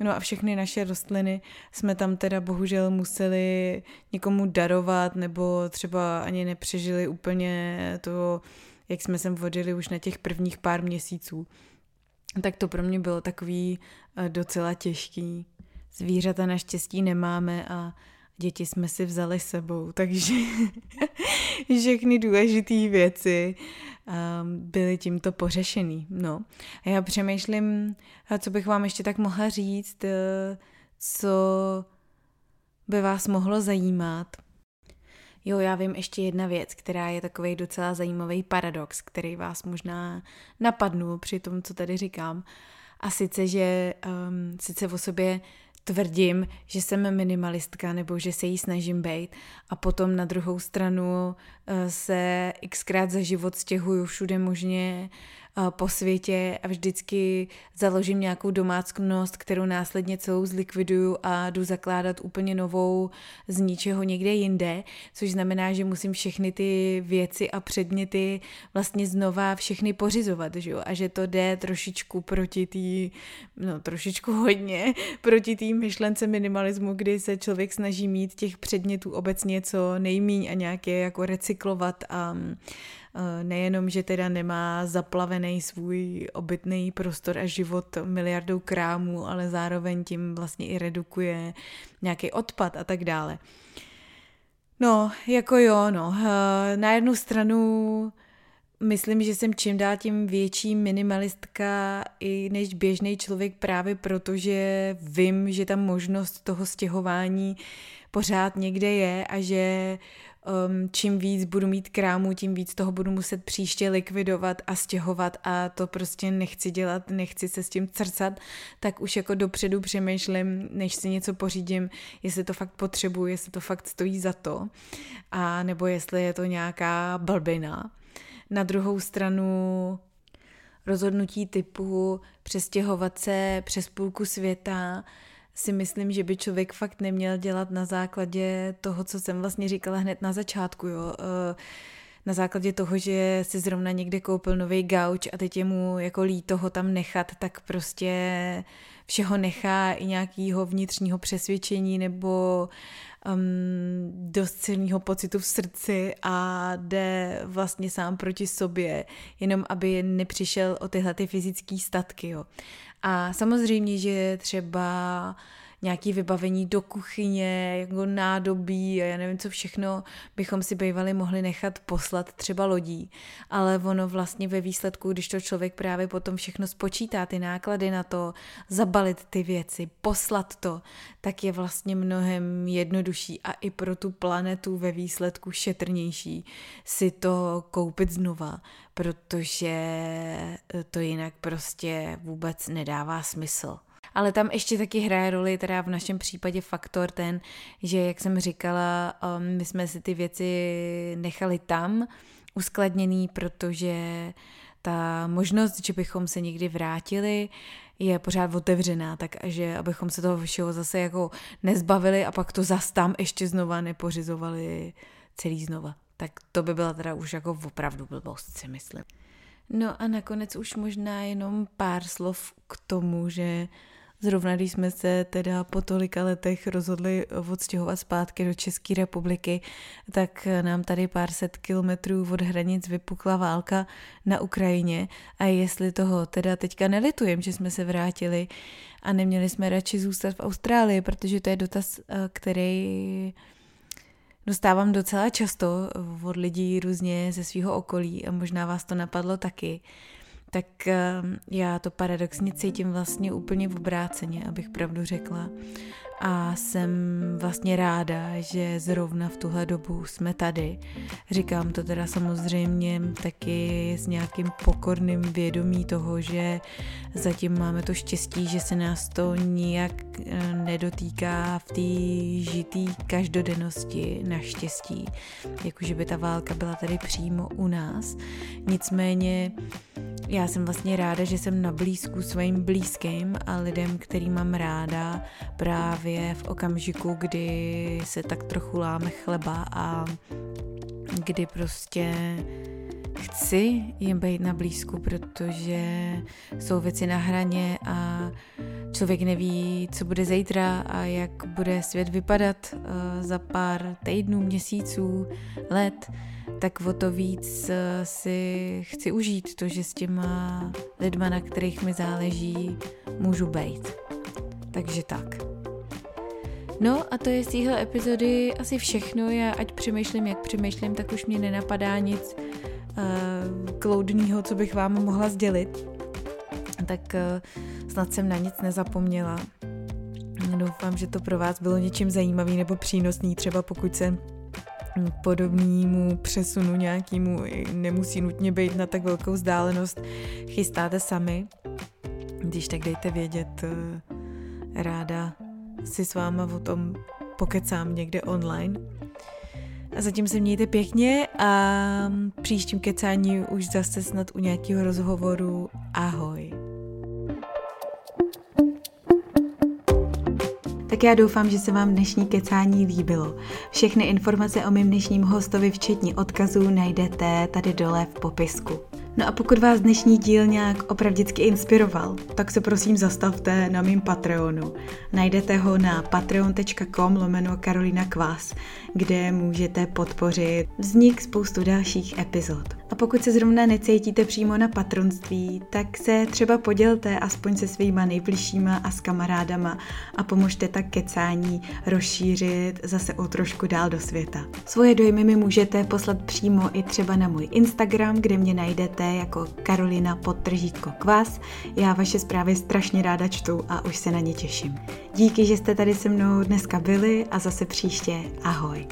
No 0.00 0.16
a 0.16 0.20
všechny 0.20 0.56
naše 0.56 0.84
rostliny 0.84 1.40
jsme 1.72 1.94
tam 1.94 2.16
teda 2.16 2.40
bohužel 2.40 2.90
museli 2.90 3.82
někomu 4.12 4.46
darovat 4.46 5.16
nebo 5.16 5.68
třeba 5.68 6.20
ani 6.20 6.44
nepřežili 6.44 7.08
úplně 7.08 7.78
to, 8.00 8.40
jak 8.88 9.02
jsme 9.02 9.18
sem 9.18 9.34
vodili 9.34 9.74
už 9.74 9.88
na 9.88 9.98
těch 9.98 10.18
prvních 10.18 10.58
pár 10.58 10.82
měsíců 10.82 11.46
tak 12.40 12.56
to 12.56 12.68
pro 12.68 12.82
mě 12.82 13.00
bylo 13.00 13.20
takový 13.20 13.78
eh, 14.16 14.28
docela 14.28 14.74
těžký. 14.74 15.46
Zvířata 15.92 16.46
naštěstí 16.46 17.02
nemáme 17.02 17.64
a 17.68 17.92
děti 18.36 18.66
jsme 18.66 18.88
si 18.88 19.04
vzali 19.06 19.40
sebou, 19.40 19.92
takže 19.94 20.34
všechny 21.78 22.18
důležité 22.18 22.88
věci 22.88 23.54
um, 24.06 24.70
byly 24.70 24.98
tímto 24.98 25.32
pořešený. 25.32 26.06
No. 26.10 26.42
A 26.86 26.88
já 26.88 27.02
přemýšlím, 27.02 27.96
co 28.38 28.50
bych 28.50 28.66
vám 28.66 28.84
ještě 28.84 29.02
tak 29.02 29.18
mohla 29.18 29.48
říct, 29.48 30.04
eh, 30.04 30.58
co 30.98 31.28
by 32.88 33.00
vás 33.00 33.28
mohlo 33.28 33.60
zajímat. 33.60 34.43
Jo, 35.44 35.58
já 35.58 35.74
vím 35.74 35.94
ještě 35.94 36.22
jedna 36.22 36.46
věc, 36.46 36.74
která 36.74 37.08
je 37.08 37.20
takový 37.20 37.56
docela 37.56 37.94
zajímavý 37.94 38.42
paradox, 38.42 39.02
který 39.02 39.36
vás 39.36 39.62
možná 39.62 40.22
napadnu 40.60 41.18
při 41.18 41.40
tom, 41.40 41.62
co 41.62 41.74
tady 41.74 41.96
říkám. 41.96 42.44
A 43.00 43.10
sice, 43.10 43.46
že 43.46 43.94
um, 44.06 44.56
sice 44.60 44.88
o 44.88 44.98
sobě 44.98 45.40
tvrdím, 45.84 46.46
že 46.66 46.82
jsem 46.82 47.16
minimalistka 47.16 47.92
nebo 47.92 48.18
že 48.18 48.32
se 48.32 48.46
jí 48.46 48.58
snažím 48.58 49.02
být 49.02 49.30
a 49.70 49.76
potom 49.76 50.16
na 50.16 50.24
druhou 50.24 50.58
stranu 50.58 51.36
uh, 51.68 51.74
se 51.88 52.52
xkrát 52.68 53.10
za 53.10 53.20
život 53.20 53.54
stěhuju 53.54 54.04
všude 54.04 54.38
možně 54.38 55.10
po 55.70 55.88
světě 55.88 56.58
a 56.62 56.68
vždycky 56.68 57.48
založím 57.76 58.20
nějakou 58.20 58.50
domácnost, 58.50 59.36
kterou 59.36 59.66
následně 59.66 60.18
celou 60.18 60.46
zlikviduju 60.46 61.16
a 61.22 61.50
jdu 61.50 61.64
zakládat 61.64 62.20
úplně 62.22 62.54
novou 62.54 63.10
z 63.48 63.60
ničeho 63.60 64.02
někde 64.02 64.30
jinde, 64.30 64.84
což 65.14 65.30
znamená, 65.30 65.72
že 65.72 65.84
musím 65.84 66.12
všechny 66.12 66.52
ty 66.52 67.02
věci 67.06 67.50
a 67.50 67.60
předměty 67.60 68.40
vlastně 68.74 69.06
znova 69.06 69.54
všechny 69.54 69.92
pořizovat, 69.92 70.56
že 70.56 70.70
jo? 70.70 70.82
a 70.86 70.94
že 70.94 71.08
to 71.08 71.26
jde 71.26 71.56
trošičku 71.56 72.20
proti 72.20 72.66
té, 72.66 73.16
no 73.56 73.80
trošičku 73.80 74.32
hodně, 74.32 74.94
proti 75.20 75.56
té 75.56 75.74
myšlence 75.74 76.26
minimalismu, 76.26 76.94
kdy 76.94 77.20
se 77.20 77.36
člověk 77.36 77.72
snaží 77.72 78.08
mít 78.08 78.34
těch 78.34 78.58
předmětů 78.58 79.10
obecně 79.10 79.60
co 79.60 79.98
nejmíň 79.98 80.48
a 80.50 80.54
nějaké 80.54 80.98
jako 80.98 81.26
recyklovat 81.26 82.04
a 82.08 82.36
nejenom, 83.42 83.90
že 83.90 84.02
teda 84.02 84.28
nemá 84.28 84.86
zaplavený 84.86 85.60
svůj 85.60 86.28
obytný 86.32 86.90
prostor 86.92 87.38
a 87.38 87.46
život 87.46 87.98
miliardou 88.04 88.58
krámů, 88.58 89.28
ale 89.28 89.50
zároveň 89.50 90.04
tím 90.04 90.34
vlastně 90.34 90.66
i 90.66 90.78
redukuje 90.78 91.54
nějaký 92.02 92.30
odpad 92.30 92.76
a 92.76 92.84
tak 92.84 93.04
dále. 93.04 93.38
No, 94.80 95.12
jako 95.26 95.56
jo, 95.56 95.90
no. 95.90 96.14
Eh, 96.18 96.76
na 96.76 96.92
jednu 96.92 97.14
stranu 97.14 98.12
myslím, 98.80 99.22
že 99.22 99.34
jsem 99.34 99.54
čím 99.54 99.76
dál 99.76 99.96
tím 99.96 100.26
větší 100.26 100.74
minimalistka 100.74 102.04
i 102.20 102.48
než 102.52 102.74
běžný 102.74 103.16
člověk 103.16 103.54
právě 103.56 103.94
proto, 103.94 104.36
že 104.36 104.96
vím, 105.00 105.52
že 105.52 105.64
ta 105.64 105.76
možnost 105.76 106.44
toho 106.44 106.66
stěhování 106.66 107.56
pořád 108.10 108.56
někde 108.56 108.90
je 108.90 109.26
a 109.26 109.40
že 109.40 109.98
um, 110.44 110.88
čím 110.92 111.18
víc 111.18 111.44
budu 111.44 111.66
mít 111.66 111.88
krámu, 111.88 112.34
tím 112.34 112.54
víc 112.54 112.74
toho 112.74 112.92
budu 112.92 113.10
muset 113.10 113.44
příště 113.44 113.90
likvidovat 113.90 114.62
a 114.66 114.74
stěhovat 114.74 115.36
a 115.44 115.68
to 115.68 115.86
prostě 115.86 116.30
nechci 116.30 116.70
dělat, 116.70 117.10
nechci 117.10 117.48
se 117.48 117.62
s 117.62 117.68
tím 117.68 117.88
crcat, 117.88 118.40
tak 118.80 119.00
už 119.00 119.16
jako 119.16 119.34
dopředu 119.34 119.80
přemýšlím, 119.80 120.68
než 120.72 120.94
si 120.94 121.08
něco 121.08 121.34
pořídím, 121.34 121.90
jestli 122.22 122.44
to 122.44 122.52
fakt 122.52 122.72
potřebuji, 122.72 123.26
jestli 123.26 123.50
to 123.50 123.60
fakt 123.60 123.88
stojí 123.88 124.20
za 124.20 124.32
to, 124.32 124.68
a 125.30 125.62
nebo 125.62 125.86
jestli 125.86 126.22
je 126.22 126.32
to 126.32 126.44
nějaká 126.44 127.18
blbina. 127.22 127.90
Na 128.50 128.62
druhou 128.62 129.00
stranu 129.00 129.98
rozhodnutí 130.86 131.46
typu 131.46 132.20
přestěhovat 132.42 133.18
se 133.18 133.62
přes 133.64 133.88
půlku 133.88 134.24
světa 134.24 135.04
si 135.54 135.72
myslím, 135.72 136.12
že 136.12 136.24
by 136.24 136.36
člověk 136.36 136.72
fakt 136.72 137.00
neměl 137.00 137.36
dělat 137.36 137.70
na 137.70 137.84
základě 137.84 138.74
toho, 138.80 139.04
co 139.04 139.20
jsem 139.20 139.40
vlastně 139.40 139.68
říkala 139.68 139.98
hned 139.98 140.22
na 140.22 140.32
začátku, 140.32 140.86
jo. 140.86 141.14
Eh, 141.18 141.54
na 142.26 142.32
základě 142.32 142.72
toho, 142.72 142.98
že 142.98 143.40
si 143.42 143.60
zrovna 143.60 143.90
někde 143.90 144.20
koupil 144.20 144.56
nový 144.56 144.82
gauč 144.82 145.28
a 145.32 145.38
teď 145.38 145.56
je 145.56 145.64
mu 145.64 145.98
jako 145.98 146.22
líto 146.22 146.56
ho 146.56 146.70
tam 146.70 146.94
nechat, 146.94 147.32
tak 147.38 147.60
prostě 147.60 148.64
všeho 149.06 149.36
nechá 149.36 149.92
i 149.92 150.06
nějakého 150.06 150.66
vnitřního 150.66 151.18
přesvědčení 151.18 151.98
nebo 151.98 152.68
um, 153.34 154.12
dost 154.32 154.62
silného 154.62 155.00
pocitu 155.00 155.38
v 155.38 155.46
srdci 155.46 156.14
a 156.22 156.72
jde 156.76 157.40
vlastně 157.44 157.90
sám 157.90 158.16
proti 158.16 158.46
sobě, 158.46 159.04
jenom 159.40 159.64
aby 159.68 160.02
nepřišel 160.02 160.78
o 160.80 160.88
tyhle 160.88 161.14
ty 161.14 161.26
fyzické 161.26 161.78
statky. 161.78 162.28
Jo. 162.28 162.44
A 163.06 163.32
samozřejmě, 163.32 163.98
že 163.98 164.36
třeba 164.36 165.36
nějaký 165.84 166.12
vybavení 166.12 166.66
do 166.66 166.82
kuchyně, 166.82 167.78
jako 167.80 168.06
nádobí 168.06 169.02
a 169.02 169.04
já 169.04 169.16
nevím, 169.16 169.38
co 169.38 169.50
všechno 169.50 170.04
bychom 170.36 170.62
si 170.62 170.74
bývali 170.74 171.14
mohli 171.14 171.42
nechat 171.42 171.78
poslat 171.78 172.32
třeba 172.32 172.66
lodí. 172.66 173.10
Ale 173.50 173.78
ono 173.78 174.08
vlastně 174.08 174.48
ve 174.48 174.60
výsledku, 174.60 175.12
když 175.12 175.28
to 175.28 175.40
člověk 175.40 175.74
právě 175.74 176.08
potom 176.08 176.36
všechno 176.36 176.66
spočítá, 176.66 177.26
ty 177.26 177.38
náklady 177.38 177.90
na 177.90 178.02
to, 178.02 178.34
zabalit 178.68 179.24
ty 179.24 179.42
věci, 179.42 179.90
poslat 180.00 180.56
to, 180.56 180.82
tak 181.20 181.44
je 181.44 181.52
vlastně 181.52 181.96
mnohem 181.96 182.68
jednodušší 182.68 183.40
a 183.44 183.52
i 183.52 183.70
pro 183.70 183.96
tu 183.96 184.10
planetu 184.10 184.76
ve 184.76 184.92
výsledku 184.92 185.50
šetrnější 185.50 186.44
si 186.84 187.10
to 187.10 187.64
koupit 187.70 188.10
znova, 188.10 188.60
protože 188.94 189.76
to 190.90 190.98
jinak 190.98 191.34
prostě 191.40 192.18
vůbec 192.22 192.68
nedává 192.68 193.22
smysl 193.22 193.78
ale 194.14 194.32
tam 194.32 194.50
ještě 194.52 194.78
taky 194.78 195.00
hraje 195.00 195.30
roli 195.30 195.58
teda 195.58 195.82
v 195.82 195.88
našem 195.88 196.18
případě 196.18 196.60
faktor 196.60 197.10
ten, 197.10 197.40
že 197.82 197.98
jak 197.98 198.20
jsem 198.20 198.40
říkala, 198.40 199.14
um, 199.36 199.56
my 199.56 199.64
jsme 199.64 199.86
si 199.88 200.00
ty 200.00 200.14
věci 200.14 201.16
nechali 201.20 201.58
tam 201.58 202.06
uskladněný, 202.54 203.28
protože 203.28 203.94
ta 204.82 205.26
možnost, 205.26 205.86
že 205.86 205.92
bychom 205.92 206.28
se 206.28 206.40
někdy 206.40 206.68
vrátili, 206.68 207.48
je 207.98 208.18
pořád 208.18 208.54
otevřená, 208.54 209.16
takže 209.16 209.76
abychom 209.78 210.10
se 210.10 210.22
toho 210.22 210.44
všeho 210.44 210.72
zase 210.72 210.98
jako 210.98 211.30
nezbavili 211.62 212.24
a 212.26 212.32
pak 212.32 212.52
to 212.52 212.62
zas 212.62 212.92
tam 212.92 213.14
ještě 213.18 213.48
znova 213.48 213.80
nepořizovali 213.80 214.92
celý 215.36 215.64
znova. 215.64 215.94
Tak 216.16 216.30
to 216.52 216.62
by 216.62 216.74
byla 216.74 216.92
teda 216.92 217.14
už 217.14 217.32
jako 217.32 217.58
opravdu 217.64 218.06
blbost, 218.06 218.58
si 218.58 218.68
myslím. 218.68 219.04
No 219.70 220.02
a 220.02 220.08
nakonec 220.08 220.56
už 220.56 220.74
možná 220.74 221.22
jenom 221.22 221.68
pár 221.76 222.04
slov 222.04 222.52
k 222.66 222.76
tomu, 222.86 223.28
že 223.28 223.68
Zrovna 224.24 224.56
když 224.56 224.72
jsme 224.72 224.90
se 224.90 225.24
teda 225.24 225.64
po 225.64 225.82
tolika 225.82 226.24
letech 226.24 226.66
rozhodli 226.66 227.26
odstěhovat 227.50 227.98
zpátky 227.98 228.44
do 228.44 228.54
České 228.54 228.94
republiky, 228.94 229.60
tak 230.12 230.48
nám 230.62 230.84
tady 230.84 231.08
pár 231.08 231.30
set 231.30 231.56
kilometrů 231.56 232.26
od 232.32 232.40
hranic 232.42 232.88
vypukla 232.88 233.36
válka 233.36 233.86
na 234.26 234.40
Ukrajině. 234.40 235.08
A 235.38 235.44
jestli 235.44 235.92
toho 235.92 236.26
teda 236.26 236.56
teďka 236.56 236.88
nelitujem, 236.88 237.42
že 237.42 237.52
jsme 237.52 237.70
se 237.70 237.84
vrátili 237.84 238.48
a 239.02 239.12
neměli 239.12 239.48
jsme 239.48 239.68
radši 239.68 239.98
zůstat 239.98 240.34
v 240.36 240.40
Austrálii, 240.40 241.00
protože 241.00 241.40
to 241.40 241.50
je 241.50 241.56
dotaz, 241.56 242.00
eh, 242.08 242.28
který 242.32 243.34
dostávám 244.46 244.92
docela 244.92 245.30
často 245.30 245.90
od 246.22 246.36
lidí 246.36 246.80
různě 246.80 247.32
ze 247.32 247.44
svého 247.44 247.74
okolí 247.76 248.26
a 248.26 248.30
možná 248.30 248.66
vás 248.66 248.84
to 248.84 248.94
napadlo 248.94 249.36
taky 249.36 249.80
tak 250.54 250.86
ehm, 250.88 251.36
já 251.50 251.78
to 251.78 251.90
paradoxně 251.90 252.52
cítím 252.52 252.92
vlastně 252.92 253.32
úplně 253.32 253.68
v 253.68 253.76
obráceně, 253.76 254.44
abych 254.48 254.68
pravdu 254.68 255.04
řekla 255.04 255.48
a 256.26 256.56
jsem 256.56 256.90
vlastně 257.40 257.76
ráda, 257.76 258.40
že 258.40 258.80
zrovna 258.80 259.28
v 259.28 259.36
tuhle 259.36 259.66
dobu 259.66 260.04
jsme 260.04 260.34
tady. 260.34 260.78
Říkám 261.30 261.72
to 261.72 261.84
teda 261.84 262.06
samozřejmě 262.06 263.00
taky 263.22 263.92
s 263.98 264.06
nějakým 264.06 264.46
pokorným 264.64 265.22
vědomí 265.22 265.84
toho, 265.84 266.20
že 266.20 266.60
zatím 267.14 267.58
máme 267.58 267.82
to 267.82 267.94
štěstí, 267.94 268.46
že 268.46 268.60
se 268.60 268.76
nás 268.76 269.08
to 269.08 269.34
nijak 269.34 269.92
eh, 270.26 270.52
nedotýká 270.52 271.58
v 271.58 271.64
té 271.64 272.50
žitý 272.52 272.86
každodennosti 273.06 274.22
naštěstí. 274.28 275.04
Jakože 275.64 275.94
by 275.94 276.04
ta 276.04 276.16
válka 276.16 276.54
byla 276.54 276.74
tady 276.74 276.98
přímo 276.98 277.48
u 277.56 277.68
nás. 277.68 278.16
Nicméně 278.66 279.52
já 280.28 280.46
jsem 280.46 280.64
vlastně 280.64 280.96
ráda, 280.96 281.24
že 281.24 281.38
jsem 281.38 281.62
na 281.62 281.72
blízku 281.72 282.22
svým 282.22 282.62
blízkým 282.62 283.36
a 283.46 283.56
lidem, 283.56 283.98
který 283.98 284.30
mám 284.30 284.54
ráda 284.54 285.22
právě 285.56 286.13
právě 286.14 286.34
v 286.34 286.48
okamžiku, 286.48 287.16
kdy 287.20 288.00
se 288.04 288.22
tak 288.22 288.42
trochu 288.42 288.78
láme 288.78 289.10
chleba 289.10 289.64
a 289.72 290.04
kdy 291.24 291.46
prostě 291.46 292.14
chci 293.18 293.82
jim 294.00 294.18
být 294.18 294.40
na 294.40 294.54
blízku, 294.54 294.98
protože 294.98 295.82
jsou 296.58 296.80
věci 296.80 297.06
na 297.06 297.16
hraně 297.16 297.78
a 297.86 298.30
člověk 298.92 299.22
neví, 299.22 299.88
co 299.92 300.04
bude 300.04 300.24
zítra 300.24 300.80
a 300.80 301.04
jak 301.04 301.46
bude 301.46 301.82
svět 301.82 302.08
vypadat 302.08 302.74
eh, 302.74 303.22
za 303.22 303.38
pár 303.38 303.96
týdnů, 304.04 304.40
měsíců, 304.40 305.26
let, 305.70 306.10
tak 306.60 306.80
o 306.80 306.92
to 306.92 307.10
víc 307.10 307.68
eh, 307.68 308.00
si 308.02 308.82
chci 308.84 309.12
užít 309.12 309.54
to, 309.54 309.68
že 309.68 309.84
s 309.84 309.94
těma 309.94 310.72
lidma, 311.00 311.28
na 311.28 311.40
kterých 311.40 311.82
mi 311.82 311.92
záleží, 311.92 312.76
můžu 313.18 313.46
být. 313.46 313.94
Takže 314.70 315.02
tak. 315.02 315.53
No 316.80 317.14
a 317.14 317.18
to 317.18 317.30
je 317.30 317.44
z 317.44 317.46
téhle 317.46 317.82
epizody 317.82 318.54
asi 318.54 318.78
všechno. 318.78 319.30
Já 319.30 319.52
ať 319.52 319.72
přemýšlím, 319.72 320.26
jak 320.26 320.38
přemýšlím, 320.38 320.94
tak 320.94 321.12
už 321.12 321.26
mě 321.26 321.38
nenapadá 321.38 321.98
nic 321.98 322.36
uh, 322.36 323.78
kloudného, 323.78 324.42
co 324.42 324.54
bych 324.54 324.74
vám 324.74 325.04
mohla 325.04 325.28
sdělit. 325.28 325.88
Tak 326.86 327.00
uh, 327.14 327.88
snad 327.90 328.12
jsem 328.12 328.28
na 328.28 328.36
nic 328.36 328.54
nezapomněla. 328.62 329.36
Doufám, 330.56 330.96
že 330.96 331.06
to 331.06 331.20
pro 331.20 331.38
vás 331.38 331.62
bylo 331.62 331.78
něčím 331.78 332.10
zajímavý 332.10 332.56
nebo 332.56 332.76
přínosný, 332.76 333.34
třeba 333.34 333.62
pokud 333.62 333.96
se 333.96 334.18
podobnému 335.22 336.16
přesunu 336.16 336.76
nějakému 336.76 337.40
nemusí 337.72 338.20
nutně 338.20 338.52
být 338.52 338.76
na 338.76 338.86
tak 338.86 339.02
velkou 339.02 339.32
vzdálenost 339.32 340.00
chystáte 340.48 341.00
sami. 341.00 341.46
Když 342.38 342.68
tak 342.68 342.80
dejte 342.80 343.10
vědět, 343.10 343.64
eh, 343.64 344.82
ráda 344.82 345.32
si 345.84 346.04
s 346.04 346.14
váma 346.14 346.48
o 346.54 346.58
tom 346.58 346.94
pokecám 347.38 347.94
někde 347.94 348.22
online. 348.22 348.80
A 349.96 350.02
zatím 350.02 350.28
se 350.28 350.40
mějte 350.40 350.66
pěkně 350.66 351.28
a 351.38 351.48
příštím 352.42 352.80
kecání 352.80 353.40
už 353.50 353.66
zase 353.66 354.02
snad 354.02 354.30
u 354.34 354.38
nějakého 354.38 354.84
rozhovoru. 354.84 355.70
Ahoj. 355.94 356.52
Tak 360.90 361.04
já 361.04 361.14
doufám, 361.14 361.50
že 361.50 361.58
se 361.58 361.72
vám 361.72 361.90
dnešní 361.90 362.26
kecání 362.26 362.86
líbilo. 362.86 363.36
Všechny 363.70 364.04
informace 364.04 364.66
o 364.66 364.70
mém 364.70 364.86
dnešním 364.86 365.22
hostovi, 365.22 365.70
včetně 365.70 366.14
odkazů, 366.14 366.70
najdete 366.70 367.48
tady 367.52 367.74
dole 367.74 368.06
v 368.14 368.20
popisku. 368.20 368.80
No 369.16 369.26
a 369.28 369.32
pokud 369.32 369.58
vás 369.58 369.80
dnešní 369.80 370.18
díl 370.18 370.46
nějak 370.46 370.90
opravdicky 370.92 371.42
inspiroval, 371.42 372.16
tak 372.34 372.50
se 372.50 372.60
prosím 372.60 372.96
zastavte 372.96 373.70
na 373.70 373.82
mým 373.82 374.00
Patreonu. 374.00 374.74
Najdete 375.12 375.56
ho 375.56 375.78
na 375.78 376.02
patreon.com 376.02 377.16
lomeno 377.16 377.56
Karolina 377.60 378.04
Kvás, 378.04 378.54
kde 378.94 379.32
můžete 379.32 379.86
podpořit 379.86 380.66
vznik 380.78 381.20
spoustu 381.20 381.64
dalších 381.64 382.18
epizod. 382.18 382.83
A 382.90 382.94
pokud 382.94 383.22
se 383.22 383.32
zrovna 383.32 383.66
necítíte 383.66 384.24
přímo 384.24 384.58
na 384.58 384.68
patronství, 384.68 385.62
tak 385.70 385.96
se 385.96 386.26
třeba 386.30 386.58
podělte 386.58 387.18
aspoň 387.18 387.56
se 387.56 387.68
svýma 387.68 388.04
nejbližšíma 388.04 388.76
a 388.76 388.90
s 388.90 389.00
kamarádama 389.00 389.78
a 390.16 390.22
pomožte 390.22 390.68
tak 390.68 390.86
kecání 390.90 391.62
rozšířit 391.86 392.80
zase 392.82 393.14
o 393.14 393.28
trošku 393.28 393.66
dál 393.66 393.90
do 393.90 394.00
světa. 394.00 394.44
Svoje 394.66 394.94
dojmy 394.94 395.24
mi 395.24 395.36
můžete 395.36 395.84
poslat 395.84 396.22
přímo 396.22 396.70
i 396.72 396.82
třeba 396.82 397.16
na 397.16 397.28
můj 397.28 397.48
Instagram, 397.50 398.16
kde 398.16 398.36
mě 398.38 398.54
najdete 398.54 399.04
jako 399.04 399.46
Karolina 399.62 400.16
podtržítko 400.16 400.90
kvás. 400.98 401.40
Já 401.76 401.92
vaše 401.92 402.18
zprávy 402.18 402.56
strašně 402.56 403.02
ráda 403.02 403.28
čtu 403.28 403.64
a 403.68 403.84
už 403.84 403.96
se 403.96 404.10
na 404.10 404.20
ně 404.20 404.34
těším. 404.34 404.78
Díky, 405.14 405.44
že 405.44 405.56
jste 405.56 405.74
tady 405.74 405.94
se 405.94 406.08
mnou 406.08 406.44
dneska 406.44 406.80
byli 406.80 407.26
a 407.30 407.38
zase 407.38 407.64
příště. 407.64 408.20
Ahoj. 408.42 408.86